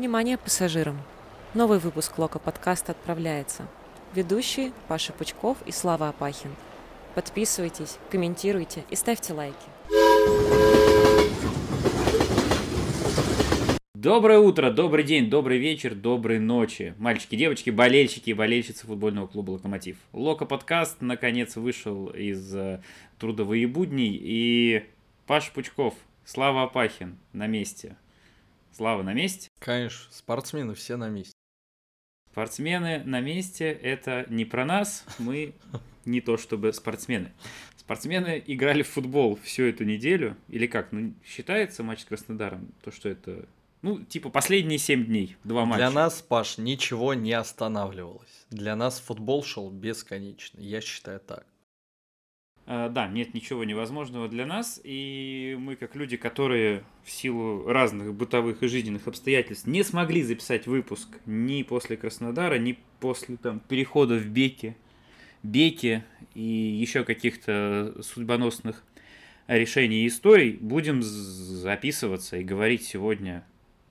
[0.00, 0.98] Внимание пассажирам!
[1.52, 3.68] Новый выпуск Лока подкаста отправляется.
[4.14, 6.52] Ведущие Паша Пучков и Слава Апахин.
[7.14, 9.58] Подписывайтесь, комментируйте и ставьте лайки.
[13.92, 16.94] Доброе утро, добрый день, добрый вечер, доброй ночи.
[16.96, 19.98] Мальчики, девочки, болельщики и болельщицы футбольного клуба «Локомотив».
[20.14, 22.80] Лока подкаст наконец вышел из э,
[23.18, 24.18] трудовые будни.
[24.18, 24.82] И
[25.26, 25.92] Паша Пучков,
[26.24, 27.98] Слава Апахин на месте.
[28.72, 29.49] Слава на месте?
[29.60, 31.34] Конечно, спортсмены все на месте.
[32.32, 35.54] Спортсмены на месте– это не про нас, мы
[36.04, 37.32] не то чтобы спортсмены.
[37.76, 40.92] Спортсмены играли в футбол всю эту неделю, или как?
[40.92, 43.46] Ну, считается матч с Краснодаром, то, что это
[43.82, 45.78] ну, типа последние 7 дней, два матча.
[45.78, 48.46] Для нас, Паш, ничего не останавливалось.
[48.50, 50.60] Для нас футбол шел бесконечно.
[50.60, 51.46] Я считаю так.
[52.72, 58.14] А, да, нет ничего невозможного для нас, и мы, как люди, которые в силу разных
[58.14, 64.18] бытовых и жизненных обстоятельств не смогли записать выпуск ни после Краснодара, ни после там, перехода
[64.18, 64.76] в Беки,
[65.42, 66.04] Беки
[66.34, 68.84] и еще каких-то судьбоносных
[69.48, 73.44] решений и историй, будем записываться и говорить сегодня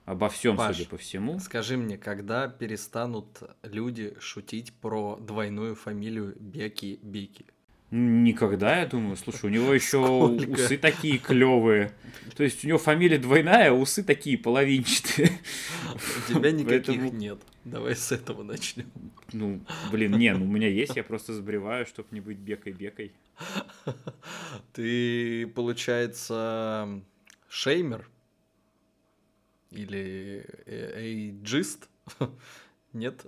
[0.05, 1.38] обо всем, Паш, судя по всему.
[1.39, 7.45] Скажи мне, когда перестанут люди шутить про двойную фамилию Беки-Беки?
[7.91, 9.17] Никогда, я думаю.
[9.17, 11.91] Слушай, у него еще усы такие клевые.
[12.35, 15.31] То есть у него фамилия двойная, а усы такие половинчатые.
[15.95, 17.11] У тебя никаких Поэтому...
[17.11, 17.39] нет.
[17.65, 18.85] Давай с этого начнем.
[19.33, 19.59] Ну,
[19.91, 23.11] блин, не, ну у меня есть, я просто сбриваю, чтобы не быть бекой-бекой.
[24.73, 27.01] Ты, получается,
[27.47, 28.07] шеймер?
[29.71, 31.89] Или э, эйджист?
[32.93, 33.25] Нет?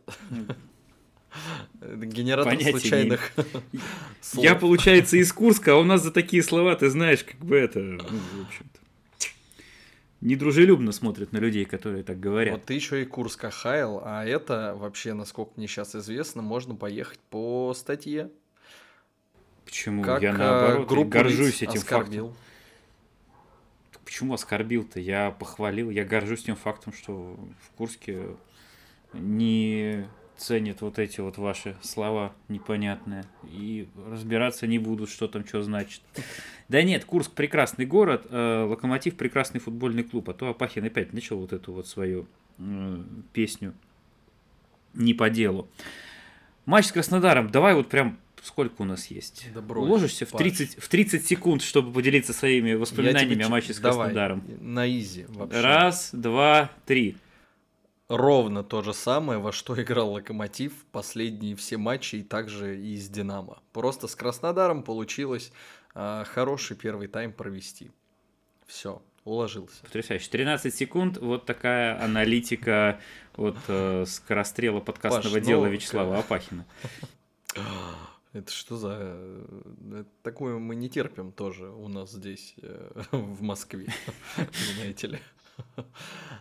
[1.81, 3.31] Генератор Понятия случайных
[4.21, 4.43] слов.
[4.43, 7.79] Я, получается, из Курска, а у нас за такие слова, ты знаешь, как бы это,
[7.79, 8.79] ну, в общем-то,
[10.21, 12.53] недружелюбно смотрят на людей, которые так говорят.
[12.53, 17.19] Вот ты еще и Курска хайл, а это вообще, насколько мне сейчас известно, можно поехать
[17.29, 18.29] по статье.
[19.65, 20.03] Почему?
[20.03, 22.27] Как, я наоборот э, горжусь этим оскорбил.
[22.27, 22.41] фактом
[24.11, 24.99] почему оскорбил-то?
[24.99, 28.35] Я похвалил, я горжусь тем фактом, что в Курске
[29.13, 30.05] не
[30.41, 36.01] ценят вот эти вот ваши слова непонятные и разбираться не будут, что там что значит.
[36.67, 41.39] Да нет, Курск прекрасный город, э, Локомотив прекрасный футбольный клуб, а то Апахин опять начал
[41.39, 43.03] вот эту вот свою э,
[43.33, 43.73] песню
[44.93, 45.69] не по делу.
[46.65, 49.47] Матч с Краснодаром, давай вот прям сколько у нас есть?
[49.53, 53.45] Да Уложишься в 30, в 30 секунд, чтобы поделиться своими воспоминаниями тебе...
[53.45, 54.43] о матче с Краснодаром.
[54.45, 55.61] Давай, на изи вообще.
[55.61, 57.15] Раз, два, три.
[58.11, 63.07] Ровно то же самое, во что играл Локомотив последние все матчи и также и с
[63.07, 63.59] Динамо.
[63.71, 65.53] Просто с Краснодаром получилось
[65.95, 67.89] э, хороший первый тайм провести.
[68.67, 69.81] Все, уложился.
[69.83, 70.29] Потрясающе.
[70.29, 72.99] 13 секунд, вот такая аналитика
[73.37, 76.65] от э, скорострела подкастного Паш, дела ну, Вячеслава Апахина.
[78.33, 78.97] Это что за...
[78.99, 83.87] Э, такое мы не терпим тоже у нас здесь, э, в Москве,
[84.75, 85.19] знаете ли.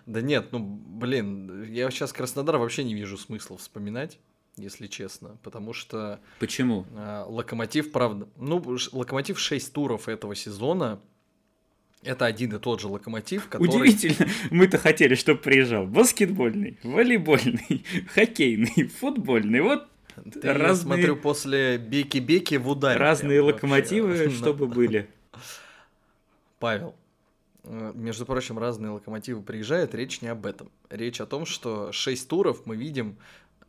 [0.07, 4.19] Да нет, ну, блин, я сейчас Краснодар вообще не вижу смысла вспоминать,
[4.57, 6.19] если честно, потому что...
[6.41, 6.85] Почему?
[6.97, 8.27] Э, локомотив, правда...
[8.37, 11.01] Ну, Локомотив 6 туров этого сезона,
[12.03, 13.69] это один и тот же локомотив, который...
[13.69, 19.61] Удивительно, мы-то хотели, чтобы приезжал баскетбольный, волейбольный, хоккейный, футбольный.
[19.61, 19.87] Вот
[20.33, 20.69] ты, разные...
[20.69, 22.99] я смотрю, после Беки-Беки в ударе.
[22.99, 24.31] Разные локомотивы, вообще.
[24.31, 25.09] чтобы были.
[26.59, 26.95] Павел,
[27.65, 30.71] между прочим, разные локомотивы приезжают, речь не об этом.
[30.89, 33.17] Речь о том, что 6 туров мы видим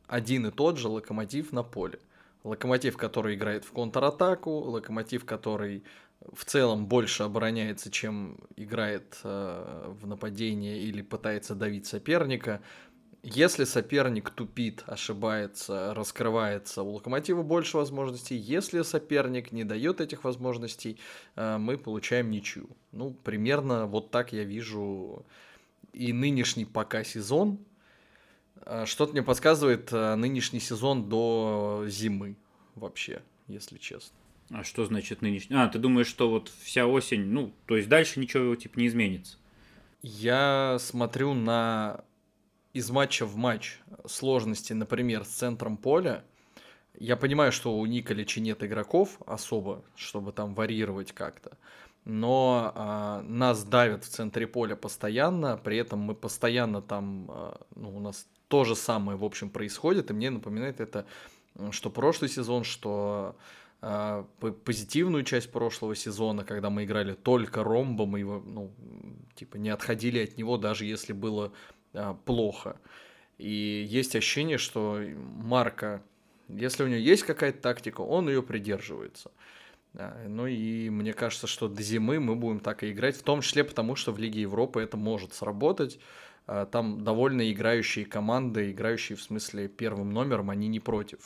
[0.07, 1.99] один и тот же локомотив на поле.
[2.43, 5.83] Локомотив, который играет в контратаку, локомотив, который
[6.33, 12.61] в целом больше обороняется, чем играет э, в нападение или пытается давить соперника.
[13.23, 18.35] Если соперник тупит, ошибается, раскрывается, у Локомотива больше возможностей.
[18.35, 20.97] Если соперник не дает этих возможностей,
[21.35, 22.67] э, мы получаем ничью.
[22.91, 25.23] Ну, примерно вот так я вижу
[25.93, 27.59] и нынешний пока сезон.
[28.65, 32.35] Э, что-то мне подсказывает э, нынешний сезон до зимы
[32.73, 34.17] вообще, если честно.
[34.49, 35.55] А что значит нынешний?
[35.55, 39.37] А, ты думаешь, что вот вся осень, ну, то есть дальше ничего типа не изменится?
[40.01, 42.03] Я смотрю на
[42.73, 46.23] из матча в матч сложности, например, с центром поля,
[46.97, 51.57] я понимаю, что у Николича нет игроков особо, чтобы там варьировать как-то,
[52.05, 57.95] но а, нас давят в центре поля постоянно, при этом мы постоянно там, а, ну,
[57.95, 61.05] у нас то же самое, в общем, происходит, и мне напоминает это,
[61.71, 63.35] что прошлый сезон, что
[63.81, 64.27] а,
[64.65, 68.71] позитивную часть прошлого сезона, когда мы играли только ромбом и, ну,
[69.35, 71.51] типа, не отходили от него, даже если было
[72.25, 72.79] плохо.
[73.37, 75.01] И есть ощущение, что
[75.37, 76.03] Марка,
[76.47, 79.31] если у него есть какая-то тактика, он ее придерживается.
[80.27, 83.63] Ну и мне кажется, что до зимы мы будем так и играть, в том числе
[83.63, 85.99] потому, что в Лиге Европы это может сработать.
[86.47, 91.19] А, там довольно играющие команды, играющие в смысле первым номером, они не против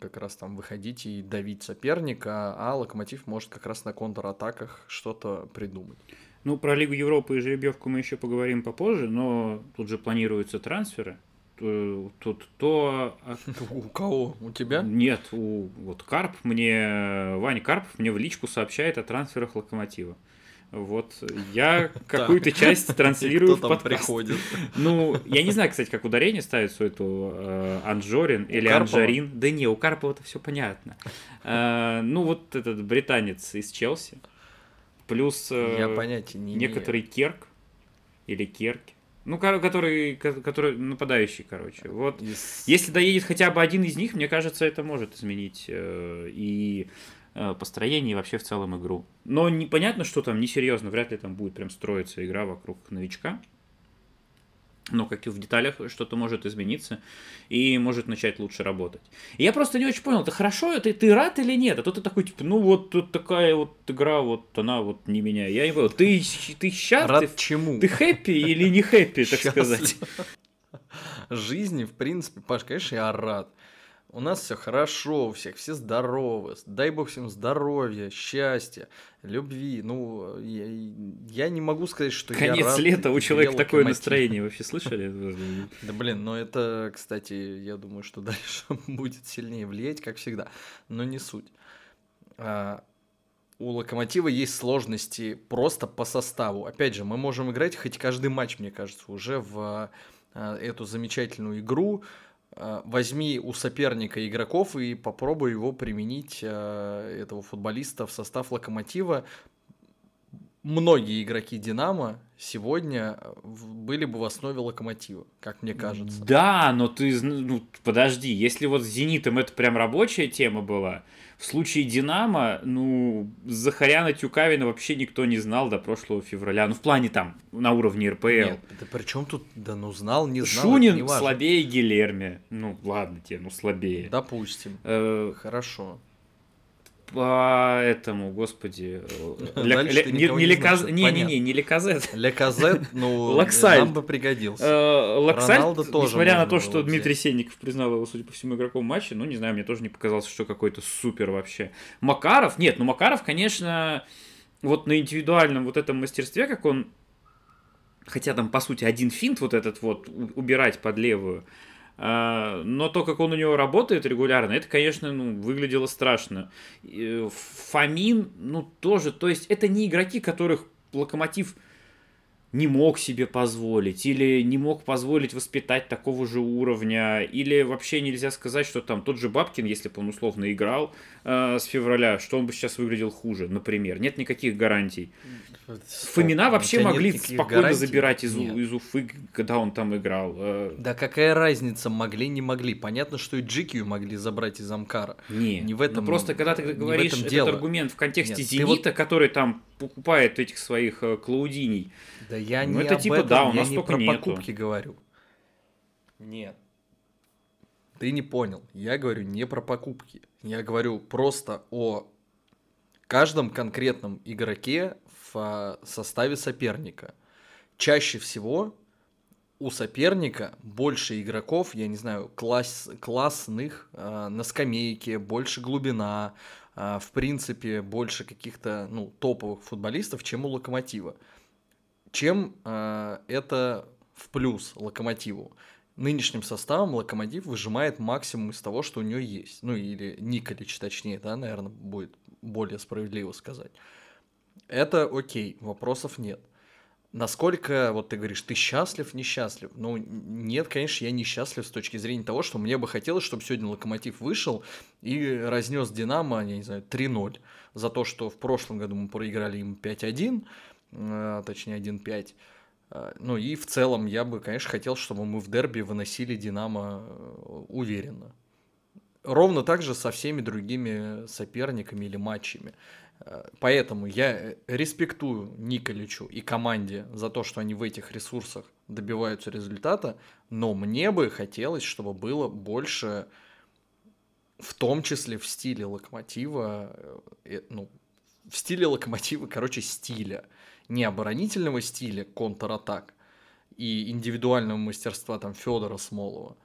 [0.00, 5.48] как раз там выходить и давить соперника, а Локомотив может как раз на контратаках что-то
[5.52, 5.98] придумать.
[6.44, 11.16] Ну, про Лигу Европы и жеребьевку мы еще поговорим попозже, но тут же планируются трансферы.
[11.56, 13.16] Тут то...
[13.24, 13.36] А,
[13.70, 14.36] у кого?
[14.40, 14.82] У тебя?
[14.82, 20.16] Нет, у вот Карп мне, Ваня Карп мне в личку сообщает о трансферах Локомотива.
[20.72, 21.14] Вот
[21.52, 23.84] я какую-то часть транслирую в подкаст.
[23.84, 24.36] приходит?
[24.76, 29.30] Ну, я не знаю, кстати, как ударение ставится у этого э, Анжорин или Анжарин.
[29.34, 30.96] Да не, у Карпова это все понятно.
[31.44, 34.18] Э, ну, вот этот британец из Челси.
[35.06, 37.12] Плюс э, я понятия не некоторый имею.
[37.12, 37.48] Керк
[38.26, 38.94] или Керки.
[39.24, 41.88] Ну, который, который нападающий, короче.
[41.88, 42.20] Вот.
[42.20, 42.64] Из...
[42.66, 46.88] Если доедет хотя бы один из них, мне кажется, это может изменить э, и
[47.36, 49.04] Э, построение и вообще в целом игру.
[49.24, 53.40] Но непонятно, что там несерьезно, вряд ли там будет прям строиться игра вокруг новичка.
[54.90, 57.00] Но как и в деталях что-то может измениться
[57.48, 59.00] и может начать лучше работать.
[59.38, 61.78] И я просто не очень понял, это хорошо, это ты рад или нет?
[61.78, 65.22] А то ты такой, типа, ну вот тут такая вот игра, вот она вот не
[65.22, 65.46] меня.
[65.46, 66.22] Я не понял, ты,
[66.58, 67.10] ты счастлив?
[67.10, 67.80] Рад чему?
[67.80, 69.96] Ты хэппи или не хэппи, так сказать?
[71.30, 73.48] Жизни, в принципе, Паш, конечно, я рад.
[74.14, 76.54] У нас все хорошо, у всех все здоровы.
[76.66, 78.88] Дай бог всем здоровья, счастья,
[79.22, 79.82] любви.
[79.82, 80.66] Ну, я,
[81.28, 84.40] я не могу сказать, что Конец я рад лета, у человека такое настроение.
[84.44, 85.66] Вообще слышали?
[85.82, 90.48] Да блин, но это, кстати, я думаю, что дальше будет сильнее влиять, как всегда.
[90.88, 91.52] Но не суть.
[92.38, 92.84] А,
[93.58, 96.66] у Локомотива есть сложности просто по составу.
[96.66, 99.90] Опять же, мы можем играть хоть каждый матч, мне кажется, уже в
[100.34, 102.04] а, эту замечательную игру
[102.56, 109.24] возьми у соперника игроков и попробуй его применить, э, этого футболиста, в состав локомотива.
[110.64, 116.24] Многие игроки Динамо сегодня э, были бы в основе локомотива, как мне кажется.
[116.24, 121.02] Да, но ты, ну, подожди, если вот с Зенитом это прям рабочая тема была,
[121.36, 126.66] в случае Динамо, ну, Захаряна Тюкавина вообще никто не знал до прошлого февраля.
[126.66, 128.28] Ну, в плане там, на уровне РПЛ.
[128.28, 130.64] Нет, да при чем тут, да ну знал, не знал.
[130.64, 132.40] Шунин слабее Гилерми.
[132.48, 134.08] Ну, ладно тебе, ну слабее.
[134.08, 134.78] Допустим.
[134.82, 135.98] Э, Хорошо
[137.12, 139.02] по этому, господи,
[139.56, 142.10] не Леказет, не, не, не, не Леказет.
[142.14, 143.78] Леказет, ну, Лаксаль.
[143.80, 144.64] нам бы пригодился.
[144.64, 149.14] Э, Лаксаль, несмотря на то, что Дмитрий Сенников признал его, судя по всему, игроком матча,
[149.14, 151.70] ну, не знаю, мне тоже не показалось, что какой-то супер вообще.
[152.00, 154.04] Макаров, нет, ну, Макаров, конечно,
[154.62, 156.88] вот на индивидуальном вот этом мастерстве, как он,
[158.06, 161.44] хотя там, по сути, один финт вот этот вот убирать под левую,
[161.96, 166.50] но то, как он у него работает регулярно, это, конечно, ну, выглядело страшно.
[166.82, 171.56] Фомин, ну, тоже, то есть это не игроки, которых Локомотив
[172.54, 178.30] не мог себе позволить, или не мог позволить воспитать такого же уровня, или вообще нельзя
[178.30, 182.38] сказать, что там тот же Бабкин, если бы он условно играл э, с февраля, что
[182.38, 184.00] он бы сейчас выглядел хуже, например.
[184.00, 185.10] Нет никаких гарантий.
[186.12, 187.86] Фомина вообще могли спокойно гарантий?
[187.86, 190.34] забирать из, из Уфы, когда он там играл.
[190.36, 190.74] Э.
[190.78, 192.74] Да какая разница, могли, не могли.
[192.74, 195.16] Понятно, что и Джикию могли забрать из Амкара.
[195.28, 196.04] Не, не в этом.
[196.04, 197.48] Ну, просто когда ты говоришь этот дело.
[197.48, 198.96] аргумент в контексте Нет, Зенита, вот...
[198.96, 201.92] который там покупает этих своих э, Клаудиний.
[202.28, 204.18] Да я ну, не это об типа, этом, да, у нас я не про нету.
[204.18, 204.96] покупки говорю.
[206.18, 206.56] Нет.
[207.98, 208.62] Ты не понял.
[208.72, 210.22] Я говорю не про покупки.
[210.42, 212.06] Я говорю просто о
[213.06, 214.96] каждом конкретном игроке
[215.32, 217.14] в составе соперника.
[217.76, 218.74] Чаще всего
[219.58, 226.34] у соперника больше игроков, я не знаю, класс, классных, э, на скамейке, больше глубина,
[226.74, 231.16] в принципе, больше каких-то ну, топовых футболистов, чем у Локомотива.
[232.10, 235.56] Чем э, это в плюс Локомотиву?
[235.96, 239.62] Нынешним составом Локомотив выжимает максимум из того, что у него есть.
[239.62, 243.72] Ну, или Николич, точнее, да, наверное, будет более справедливо сказать.
[244.66, 246.40] Это окей, вопросов нет.
[247.14, 249.70] Насколько, вот ты говоришь, ты счастлив, несчастлив?
[249.76, 253.68] Ну, нет, конечно, я несчастлив с точки зрения того, что мне бы хотелось, чтобы сегодня
[253.68, 254.64] Локомотив вышел
[255.00, 257.38] и разнес Динамо, я не знаю, 3-0
[257.72, 260.44] за то, что в прошлом году мы проиграли им 5-1,
[260.90, 262.34] э, точнее 1-5.
[262.90, 267.04] Э, ну и в целом я бы, конечно, хотел, чтобы мы в дерби выносили Динамо
[267.06, 268.34] э, уверенно.
[269.22, 272.74] Ровно так же со всеми другими соперниками или матчами.
[273.24, 278.64] Э, поэтому я э, респектую Николичу и команде за то, что они в этих ресурсах
[278.88, 280.18] добиваются результата,
[280.50, 283.26] но мне бы хотелось, чтобы было больше,
[284.58, 286.94] в том числе в стиле локомотива,
[287.44, 287.88] э, ну,
[288.48, 290.44] в стиле локомотива, короче, стиля.
[290.88, 293.14] Не оборонительного стиля, контратак
[293.76, 296.58] и индивидуального мастерства там Федора Смолова,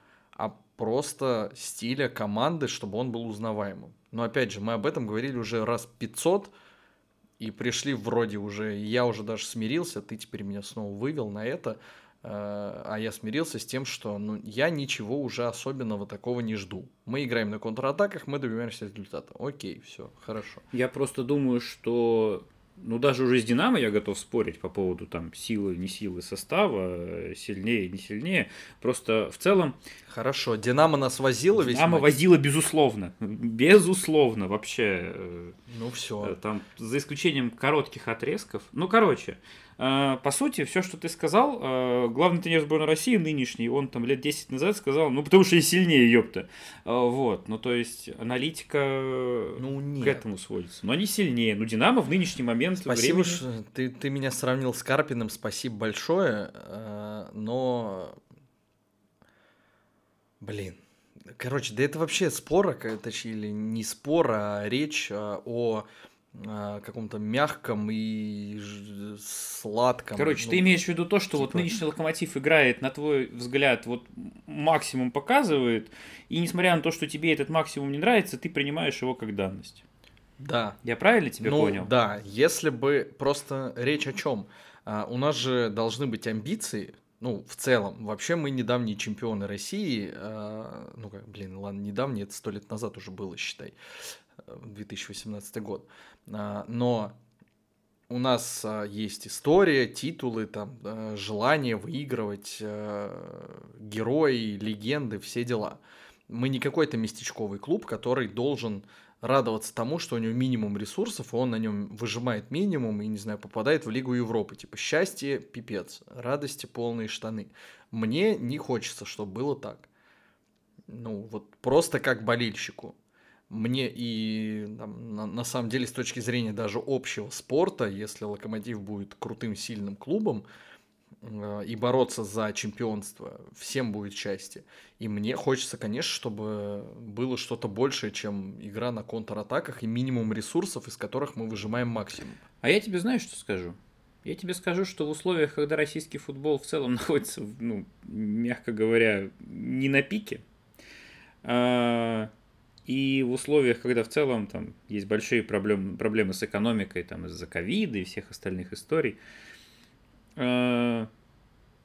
[0.80, 3.94] просто стиля команды, чтобы он был узнаваемым.
[4.12, 6.50] Но опять же, мы об этом говорили уже раз 500,
[7.38, 11.72] и пришли вроде уже, я уже даже смирился, ты теперь меня снова вывел на это,
[12.24, 16.88] э, а я смирился с тем, что ну, я ничего уже особенного такого не жду.
[17.06, 19.34] Мы играем на контратаках, мы добиваемся результата.
[19.38, 20.62] Окей, все, хорошо.
[20.72, 22.48] Я просто думаю, что
[22.84, 27.34] ну, даже уже с Динамо я готов спорить по поводу там силы, не силы состава,
[27.36, 28.50] сильнее, не сильнее.
[28.82, 29.76] Просто в целом...
[30.08, 32.02] Хорошо, Динамо нас возила весь Динамо матч?
[32.02, 33.14] возила, безусловно.
[33.20, 35.14] Безусловно, вообще.
[35.14, 36.30] Э, ну, все.
[36.32, 38.64] Э, там, за исключением коротких отрезков.
[38.72, 39.38] Ну, короче,
[39.80, 44.20] по сути, все, что ты сказал, а, главный тренер сборной России нынешний, он там лет
[44.20, 46.50] 10 назад сказал, ну, потому что и сильнее, ёпта.
[46.84, 50.04] А, вот, ну, то есть, аналитика ну, нет.
[50.04, 50.86] к этому сводится.
[50.86, 51.56] Но они сильнее.
[51.56, 53.24] Ну, Динамо в нынешний момент Спасибо, времени...
[53.24, 56.52] что ты, ты меня сравнил с Карпиным, спасибо большое,
[57.34, 58.14] но...
[60.42, 60.76] Блин,
[61.38, 65.86] Короче, да это вообще спор, точнее, или не спор, а речь о
[66.44, 68.60] каком-то мягком и
[69.20, 70.18] сладком.
[70.18, 71.40] Короче, ну, ты имеешь в виду то, что типа...
[71.40, 74.06] вот нынешний локомотив играет, на твой взгляд, вот
[74.46, 75.90] максимум показывает,
[76.30, 79.84] и несмотря на то, что тебе этот максимум не нравится, ты принимаешь его как данность.
[80.38, 80.78] Да.
[80.84, 81.86] Я правильно тебя ну, понял?
[81.86, 84.48] Да, если бы просто речь о чем?
[84.86, 88.06] А, у нас же должны быть амбиции, ну, в целом.
[88.06, 92.96] Вообще мы недавние чемпионы России, а, ну, как, блин, ладно, недавние, это сто лет назад
[92.96, 93.74] уже было, считай,
[94.48, 95.88] 2018 год.
[96.32, 97.14] А, но
[98.10, 100.78] у нас а, есть история, титулы, там,
[101.16, 105.80] желание выигрывать, а, герои, легенды, все дела.
[106.28, 108.84] Мы не какой-то местечковый клуб, который должен
[109.22, 113.18] радоваться тому, что у него минимум ресурсов, и он на нем выжимает минимум и, не
[113.18, 114.56] знаю, попадает в Лигу Европы.
[114.56, 117.52] Типа счастье, пипец, радости полные штаны.
[117.92, 119.90] Мне не хочется, чтобы было так.
[120.88, 122.96] Ну, вот просто как болельщику
[123.50, 128.82] мне и там, на, на самом деле с точки зрения даже общего спорта, если Локомотив
[128.82, 130.46] будет крутым, сильным клубом
[131.22, 134.64] э, и бороться за чемпионство, всем будет счастье.
[135.00, 140.88] И мне хочется, конечно, чтобы было что-то большее, чем игра на контратаках и минимум ресурсов,
[140.88, 142.34] из которых мы выжимаем максимум.
[142.62, 143.74] А я тебе знаешь, что скажу?
[144.24, 149.30] Я тебе скажу, что в условиях, когда российский футбол в целом находится, ну, мягко говоря,
[149.40, 150.42] не на пике,
[151.42, 152.30] а
[152.90, 157.46] и в условиях, когда в целом там есть большие проблемы, проблемы с экономикой там, из-за
[157.46, 159.20] ковида и всех остальных историй,
[160.36, 161.06] э,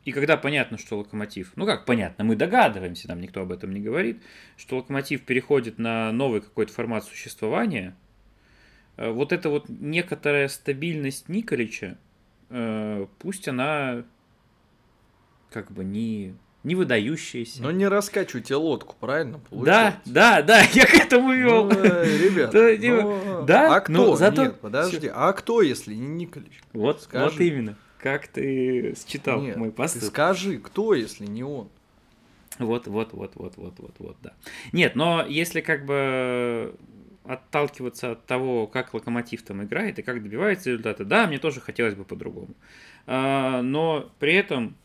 [0.06, 3.82] и когда понятно, что локомотив, ну как понятно, мы догадываемся, нам никто об этом не
[3.82, 4.22] говорит,
[4.56, 7.94] что локомотив переходит на новый какой-то формат существования,
[8.96, 11.98] э, вот эта вот некоторая стабильность Николича,
[12.48, 14.04] э, пусть она
[15.50, 16.34] как бы не
[16.64, 17.62] не выдающиеся.
[17.62, 19.38] Но не раскачивайте лодку, правильно?
[19.50, 20.00] Получается?
[20.06, 21.66] Да, да, да, я к этому вел.
[21.66, 23.92] Ну, э, ребята, ну, да, а кто?
[23.92, 24.44] Но зато...
[24.44, 26.62] Нет, подожди, а кто, если не Николич?
[26.72, 27.24] Вот, скажи.
[27.24, 27.76] вот именно.
[27.98, 30.00] Как ты считал Нет, мой пост?
[30.00, 31.68] Ты скажи, кто, если не он?
[32.58, 34.32] Вот, вот, вот, вот, вот, вот, вот, да.
[34.72, 36.74] Нет, но если как бы
[37.24, 41.94] отталкиваться от того, как локомотив там играет и как добивается результата, да, мне тоже хотелось
[41.94, 42.54] бы по-другому.
[43.06, 44.76] А, но при этом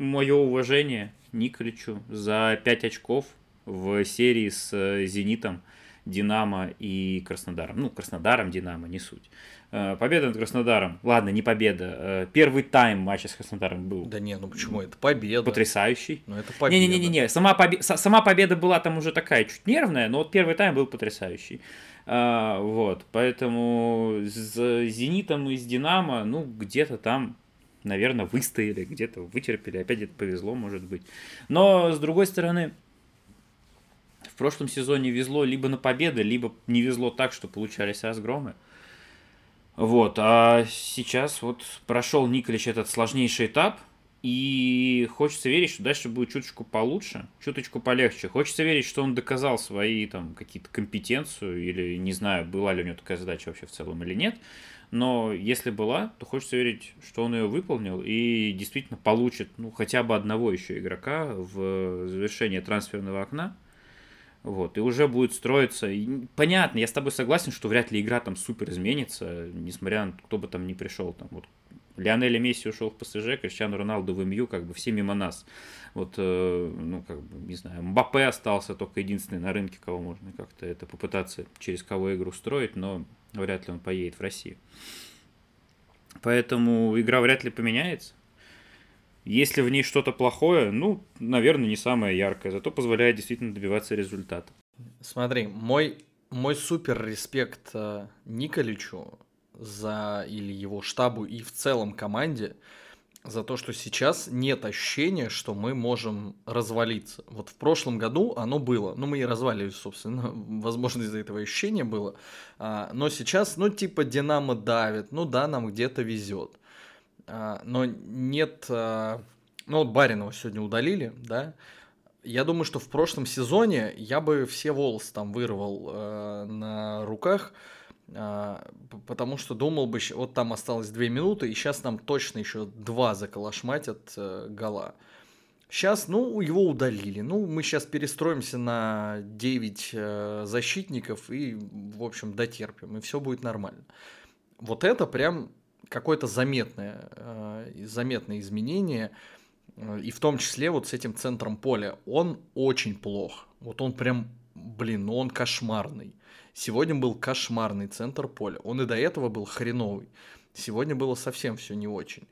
[0.00, 3.26] мое уважение Николичу за 5 очков
[3.66, 5.62] в серии с э, «Зенитом»,
[6.06, 7.80] «Динамо» и «Краснодаром».
[7.80, 9.30] Ну, «Краснодаром», «Динамо», не суть.
[9.70, 10.98] Э, победа над Краснодаром.
[11.02, 11.96] Ладно, не победа.
[11.98, 14.06] Э, первый тайм матча с Краснодаром был.
[14.06, 14.80] Да не, ну почему?
[14.80, 15.42] Это победа.
[15.42, 16.22] Потрясающий.
[16.26, 16.80] Ну это победа.
[16.80, 17.82] Не-не-не, сама, побе...
[17.82, 21.60] сама победа была там уже такая, чуть нервная, но вот первый тайм был потрясающий.
[22.06, 24.54] А, вот, поэтому с
[24.88, 27.36] «Зенитом» и с «Динамо», ну, где-то там
[27.84, 31.02] наверное, выстояли, где-то вытерпели, опять где-то повезло, может быть.
[31.48, 32.72] Но, с другой стороны,
[34.22, 38.54] в прошлом сезоне везло либо на победы, либо не везло так, что получались разгромы.
[39.76, 43.80] Вот, а сейчас вот прошел Николич этот сложнейший этап,
[44.22, 48.28] и хочется верить, что дальше будет чуточку получше, чуточку полегче.
[48.28, 52.86] Хочется верить, что он доказал свои там какие-то компетенцию, или не знаю, была ли у
[52.86, 54.36] него такая задача вообще в целом или нет
[54.90, 60.02] но если была, то хочется верить, что он ее выполнил и действительно получит ну, хотя
[60.02, 63.56] бы одного еще игрока в завершение трансферного окна.
[64.42, 65.90] Вот, и уже будет строиться.
[65.90, 70.12] И, понятно, я с тобой согласен, что вряд ли игра там супер изменится, несмотря на
[70.12, 71.12] кто бы там ни пришел.
[71.12, 71.44] Там, вот,
[71.98, 75.44] Лионель Месси ушел в ПСЖ, Криштиану Роналду в МЮ, как бы все мимо нас.
[75.94, 80.32] Вот, э, ну, как бы, не знаю, Мбаппе остался только единственный на рынке, кого можно
[80.32, 84.56] как-то это попытаться через кого игру строить, но вряд ли он поедет в Россию.
[86.22, 88.14] Поэтому игра вряд ли поменяется.
[89.24, 94.52] Если в ней что-то плохое, ну, наверное, не самое яркое, зато позволяет действительно добиваться результата.
[95.00, 95.98] Смотри, мой,
[96.30, 99.18] мой супер респект э, Николичу
[99.54, 102.56] за или его штабу и в целом команде
[103.24, 107.22] за то, что сейчас нет ощущения, что мы можем развалиться.
[107.26, 108.94] Вот в прошлом году оно было.
[108.96, 110.30] Ну, мы и развалились, собственно.
[110.34, 112.14] Возможно, из-за этого ощущения было.
[112.58, 115.12] А, но сейчас, ну, типа, Динамо давит.
[115.12, 116.52] Ну, да, нам где-то везет.
[117.26, 118.66] А, но нет...
[118.70, 119.22] А,
[119.66, 121.54] ну, вот Баринова сегодня удалили, да.
[122.22, 127.52] Я думаю, что в прошлом сезоне я бы все волосы там вырвал на руках,
[128.12, 133.14] потому что думал бы, вот там осталось две минуты, и сейчас нам точно еще два
[133.14, 134.94] заколошматят э, гола.
[135.70, 137.20] Сейчас, ну, его удалили.
[137.20, 143.44] Ну, мы сейчас перестроимся на 9 э, защитников и, в общем, дотерпим, и все будет
[143.44, 143.84] нормально.
[144.58, 145.52] Вот это прям
[145.88, 149.12] какое-то заметное, э, заметное изменение,
[149.76, 151.98] э, и в том числе вот с этим центром поля.
[152.04, 153.46] Он очень плох.
[153.60, 156.14] Вот он прям, блин, ну он кошмарный.
[156.54, 158.58] Сегодня был кошмарный центр поля.
[158.60, 160.08] Он и до этого был хреновый.
[160.52, 162.26] Сегодня было совсем все не очень.